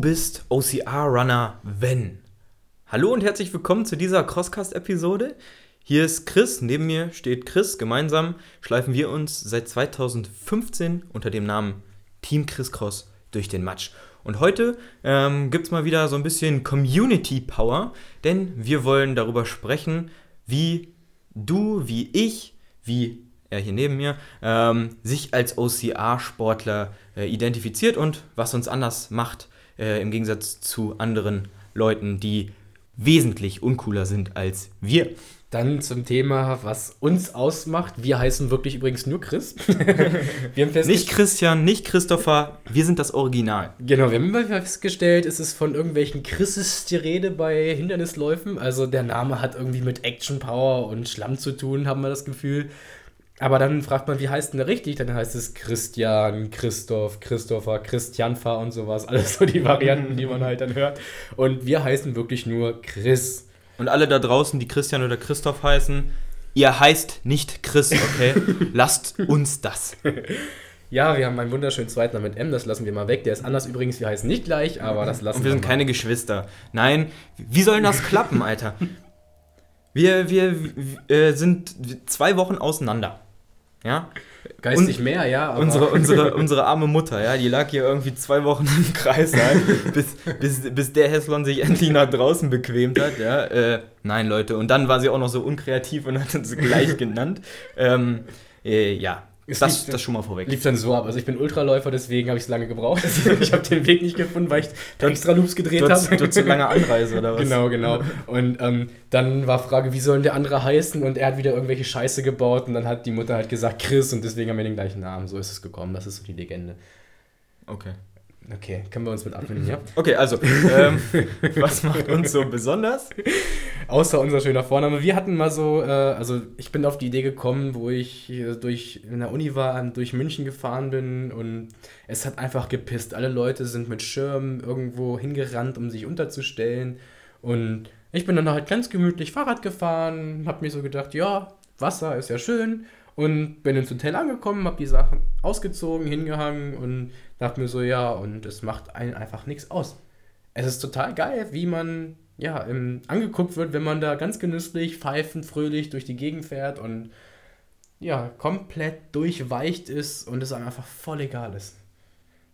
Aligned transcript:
Bist 0.00 0.46
OCR-Runner, 0.48 1.60
wenn. 1.62 2.20
Hallo 2.86 3.12
und 3.12 3.22
herzlich 3.22 3.52
willkommen 3.52 3.84
zu 3.84 3.96
dieser 3.96 4.24
Crosscast-Episode. 4.24 5.36
Hier 5.84 6.06
ist 6.06 6.24
Chris, 6.24 6.62
neben 6.62 6.86
mir 6.86 7.12
steht 7.12 7.44
Chris. 7.44 7.76
Gemeinsam 7.76 8.36
schleifen 8.62 8.94
wir 8.94 9.10
uns 9.10 9.38
seit 9.38 9.68
2015 9.68 11.04
unter 11.12 11.28
dem 11.28 11.44
Namen 11.44 11.82
Team 12.22 12.46
Chris 12.46 12.72
Cross 12.72 13.10
durch 13.30 13.48
den 13.48 13.62
Matsch. 13.62 13.90
Und 14.24 14.40
heute 14.40 14.78
ähm, 15.04 15.50
gibt 15.50 15.66
es 15.66 15.70
mal 15.70 15.84
wieder 15.84 16.08
so 16.08 16.16
ein 16.16 16.22
bisschen 16.22 16.64
Community 16.64 17.42
Power, 17.42 17.92
denn 18.24 18.54
wir 18.56 18.84
wollen 18.84 19.14
darüber 19.14 19.44
sprechen, 19.44 20.10
wie 20.46 20.94
du, 21.34 21.86
wie 21.86 22.08
ich, 22.14 22.54
wie 22.82 23.26
er 23.50 23.58
hier 23.58 23.74
neben 23.74 23.98
mir, 23.98 24.16
ähm, 24.40 24.96
sich 25.02 25.34
als 25.34 25.58
OCR-Sportler 25.58 26.94
äh, 27.16 27.26
identifiziert 27.26 27.98
und 27.98 28.22
was 28.34 28.54
uns 28.54 28.66
anders 28.66 29.10
macht 29.10 29.50
äh, 29.80 30.00
im 30.00 30.10
Gegensatz 30.10 30.60
zu 30.60 30.98
anderen 30.98 31.48
Leuten, 31.74 32.20
die 32.20 32.50
wesentlich 32.96 33.62
uncooler 33.62 34.06
sind 34.06 34.36
als 34.36 34.70
wir. 34.80 35.10
Dann 35.50 35.80
zum 35.80 36.04
Thema, 36.04 36.60
was 36.62 36.94
uns 37.00 37.34
ausmacht. 37.34 37.94
Wir 37.96 38.20
heißen 38.20 38.50
wirklich 38.50 38.76
übrigens 38.76 39.06
nur 39.06 39.20
Chris. 39.20 39.56
nicht 40.86 41.08
Christian, 41.08 41.64
nicht 41.64 41.84
Christopher, 41.84 42.60
wir 42.70 42.84
sind 42.84 43.00
das 43.00 43.12
Original. 43.12 43.74
Genau, 43.80 44.12
wir 44.12 44.20
haben 44.20 44.46
festgestellt, 44.46 45.26
es 45.26 45.40
ist 45.40 45.54
von 45.54 45.74
irgendwelchen 45.74 46.22
Chrises 46.22 46.84
die 46.84 46.94
Rede 46.94 47.32
bei 47.32 47.74
Hindernisläufen. 47.74 48.60
Also 48.60 48.86
der 48.86 49.02
Name 49.02 49.40
hat 49.40 49.56
irgendwie 49.56 49.80
mit 49.80 50.04
Action 50.04 50.38
Power 50.38 50.86
und 50.86 51.08
Schlamm 51.08 51.36
zu 51.36 51.50
tun, 51.50 51.88
haben 51.88 52.02
wir 52.02 52.10
das 52.10 52.24
Gefühl. 52.24 52.70
Aber 53.40 53.58
dann 53.58 53.80
fragt 53.80 54.06
man, 54.06 54.20
wie 54.20 54.28
heißt 54.28 54.52
denn 54.52 54.58
der 54.58 54.66
richtig? 54.66 54.96
Dann 54.96 55.14
heißt 55.14 55.34
es 55.34 55.54
Christian, 55.54 56.50
Christoph, 56.50 57.20
Christopher, 57.20 57.78
Christianfa 57.78 58.56
und 58.56 58.70
sowas. 58.70 59.08
Alles 59.08 59.38
so 59.38 59.46
die 59.46 59.64
Varianten, 59.64 60.18
die 60.18 60.26
man 60.26 60.44
halt 60.44 60.60
dann 60.60 60.74
hört. 60.74 61.00
Und 61.36 61.64
wir 61.64 61.82
heißen 61.82 62.14
wirklich 62.14 62.44
nur 62.44 62.82
Chris. 62.82 63.48
Und 63.78 63.88
alle 63.88 64.06
da 64.06 64.18
draußen, 64.18 64.60
die 64.60 64.68
Christian 64.68 65.02
oder 65.02 65.16
Christoph 65.16 65.62
heißen, 65.62 66.10
ihr 66.52 66.80
heißt 66.80 67.20
nicht 67.24 67.62
Chris, 67.62 67.92
okay? 67.92 68.34
Lasst 68.74 69.18
uns 69.18 69.62
das. 69.62 69.96
Ja, 70.90 71.16
wir 71.16 71.24
haben 71.24 71.38
einen 71.40 71.50
wunderschönen 71.50 71.88
zweiten 71.88 72.16
Namen 72.16 72.28
mit 72.28 72.36
M, 72.36 72.52
das 72.52 72.66
lassen 72.66 72.84
wir 72.84 72.92
mal 72.92 73.08
weg. 73.08 73.24
Der 73.24 73.32
ist 73.32 73.42
anders 73.42 73.64
übrigens, 73.64 74.00
wir 74.00 74.08
heißen 74.08 74.28
nicht 74.28 74.44
gleich, 74.44 74.82
aber 74.82 75.06
das 75.06 75.22
lassen 75.22 75.36
wir. 75.36 75.38
Und 75.38 75.44
wir 75.44 75.52
sind 75.52 75.62
mal. 75.62 75.68
keine 75.68 75.86
Geschwister. 75.86 76.46
Nein, 76.74 77.10
wie 77.38 77.62
soll 77.62 77.80
das 77.80 78.02
klappen, 78.02 78.42
Alter? 78.42 78.74
Wir, 79.94 80.28
wir, 80.28 80.56
wir 81.08 81.28
äh, 81.28 81.32
sind 81.32 82.10
zwei 82.10 82.36
Wochen 82.36 82.56
auseinander. 82.56 83.18
Ja? 83.84 84.10
Geistig 84.62 84.98
Und 84.98 85.04
mehr, 85.04 85.26
ja. 85.26 85.56
unsere, 85.56 85.86
unsere, 85.90 86.34
unsere 86.34 86.64
arme 86.64 86.86
Mutter, 86.86 87.22
ja, 87.22 87.36
die 87.36 87.48
lag 87.48 87.68
hier 87.68 87.82
irgendwie 87.82 88.14
zwei 88.14 88.44
Wochen 88.44 88.66
im 88.66 88.92
Kreis, 88.92 89.34
halt, 89.34 89.94
bis, 89.94 90.16
bis, 90.38 90.74
bis 90.74 90.92
der 90.92 91.08
Hässlon 91.08 91.44
sich 91.44 91.62
endlich 91.62 91.90
nach 91.90 92.08
draußen 92.08 92.50
bequemt 92.50 93.00
hat. 93.00 93.18
Ja? 93.18 93.44
Äh, 93.44 93.80
nein, 94.02 94.28
Leute. 94.28 94.56
Und 94.56 94.68
dann 94.68 94.88
war 94.88 95.00
sie 95.00 95.08
auch 95.08 95.18
noch 95.18 95.28
so 95.28 95.40
unkreativ 95.40 96.06
und 96.06 96.20
hat 96.20 96.34
uns 96.34 96.56
gleich 96.56 96.96
genannt. 96.96 97.40
Ähm, 97.76 98.20
äh, 98.64 98.92
ja, 98.92 99.22
es 99.50 99.58
das, 99.58 99.86
lief, 99.86 99.92
das 99.92 100.02
schon 100.02 100.14
mal 100.14 100.22
vorweg. 100.22 100.48
Lief 100.48 100.62
dann 100.62 100.76
so 100.76 100.94
ab. 100.94 101.06
Also 101.06 101.18
ich 101.18 101.24
bin 101.24 101.36
Ultraläufer, 101.36 101.90
deswegen 101.90 102.28
habe 102.28 102.38
ich 102.38 102.44
es 102.44 102.48
lange 102.48 102.66
gebraucht. 102.66 103.02
ich 103.40 103.52
habe 103.52 103.62
den 103.62 103.86
Weg 103.86 104.02
nicht 104.02 104.16
gefunden, 104.16 104.50
weil 104.50 104.60
ich 104.62 104.68
extra 104.98 105.32
Loops 105.32 105.56
gedreht 105.56 105.82
habe. 105.88 106.16
Du 106.16 106.30
zu 106.30 106.42
lange 106.42 106.68
Anreise 106.68 107.18
oder 107.18 107.34
was? 107.34 107.42
Genau, 107.42 107.68
genau. 107.68 108.00
Und 108.26 108.58
ähm, 108.60 108.90
dann 109.10 109.46
war 109.46 109.58
Frage, 109.58 109.92
wie 109.92 110.00
soll 110.00 110.22
der 110.22 110.34
andere 110.34 110.62
heißen? 110.62 111.02
Und 111.02 111.18
er 111.18 111.28
hat 111.28 111.38
wieder 111.38 111.52
irgendwelche 111.52 111.84
Scheiße 111.84 112.22
gebaut 112.22 112.68
und 112.68 112.74
dann 112.74 112.86
hat 112.86 113.06
die 113.06 113.12
Mutter 113.12 113.34
halt 113.34 113.48
gesagt 113.48 113.82
Chris 113.82 114.12
und 114.12 114.24
deswegen 114.24 114.50
haben 114.50 114.56
wir 114.56 114.64
den 114.64 114.74
gleichen 114.74 115.00
Namen. 115.00 115.28
So 115.28 115.38
ist 115.38 115.50
es 115.50 115.62
gekommen. 115.62 115.94
Das 115.94 116.06
ist 116.06 116.16
so 116.16 116.24
die 116.24 116.32
Legende. 116.32 116.76
Okay. 117.66 117.92
Okay, 118.52 118.82
können 118.90 119.04
wir 119.04 119.12
uns 119.12 119.24
mit 119.24 119.34
abfinden, 119.34 119.66
ja? 119.66 119.78
Okay, 119.94 120.14
also, 120.14 120.36
ähm, 120.42 120.98
was 121.56 121.82
macht 121.84 122.08
uns 122.08 122.32
so 122.32 122.44
besonders? 122.44 123.10
Außer 123.86 124.20
unser 124.20 124.40
schöner 124.40 124.64
Vorname. 124.64 125.02
Wir 125.02 125.14
hatten 125.14 125.36
mal 125.36 125.50
so, 125.50 125.82
äh, 125.82 125.86
also 125.86 126.42
ich 126.56 126.72
bin 126.72 126.84
auf 126.84 126.98
die 126.98 127.06
Idee 127.06 127.22
gekommen, 127.22 127.74
wo 127.74 127.90
ich 127.90 128.32
durch 128.60 129.02
in 129.08 129.20
der 129.20 129.30
Uni 129.30 129.54
war, 129.54 129.82
durch 129.84 130.12
München 130.12 130.44
gefahren 130.44 130.90
bin 130.90 131.32
und 131.32 131.68
es 132.08 132.26
hat 132.26 132.38
einfach 132.38 132.68
gepisst. 132.68 133.14
Alle 133.14 133.28
Leute 133.28 133.66
sind 133.66 133.88
mit 133.88 134.02
Schirmen 134.02 134.60
irgendwo 134.60 135.18
hingerannt, 135.18 135.78
um 135.78 135.90
sich 135.90 136.06
unterzustellen. 136.06 136.98
Und 137.42 137.90
ich 138.12 138.26
bin 138.26 138.36
dann 138.36 138.48
halt 138.48 138.68
ganz 138.68 138.90
gemütlich 138.90 139.32
Fahrrad 139.32 139.62
gefahren, 139.62 140.44
hab 140.46 140.62
mir 140.62 140.70
so 140.70 140.82
gedacht, 140.82 141.14
ja, 141.14 141.52
Wasser 141.78 142.16
ist 142.16 142.30
ja 142.30 142.38
schön. 142.38 142.86
Und 143.16 143.62
bin 143.62 143.76
ins 143.76 143.90
Hotel 143.90 144.16
angekommen, 144.16 144.66
hab 144.66 144.78
die 144.78 144.86
Sachen 144.86 145.20
ausgezogen, 145.42 146.06
hingehangen 146.06 146.76
und 146.76 147.12
dachte 147.38 147.60
mir 147.60 147.68
so, 147.68 147.82
ja, 147.82 148.10
und 148.10 148.46
es 148.46 148.62
macht 148.62 148.94
einen 148.94 149.14
einfach 149.14 149.46
nichts 149.46 149.70
aus. 149.70 149.96
Es 150.54 150.66
ist 150.66 150.78
total 150.80 151.14
geil, 151.14 151.48
wie 151.52 151.66
man 151.66 152.16
ja 152.38 152.58
im, 152.58 153.02
angeguckt 153.06 153.56
wird, 153.56 153.72
wenn 153.72 153.82
man 153.82 154.00
da 154.00 154.14
ganz 154.14 154.38
genüsslich, 154.38 154.96
pfeifend, 154.96 155.44
fröhlich 155.44 155.90
durch 155.90 156.04
die 156.04 156.16
Gegend 156.16 156.46
fährt 156.46 156.78
und 156.78 157.10
ja, 158.00 158.30
komplett 158.38 159.14
durchweicht 159.14 159.90
ist 159.90 160.26
und 160.26 160.42
es 160.42 160.52
einem 160.52 160.66
einfach 160.66 160.86
voll 160.86 161.20
egal 161.20 161.54
ist. 161.54 161.76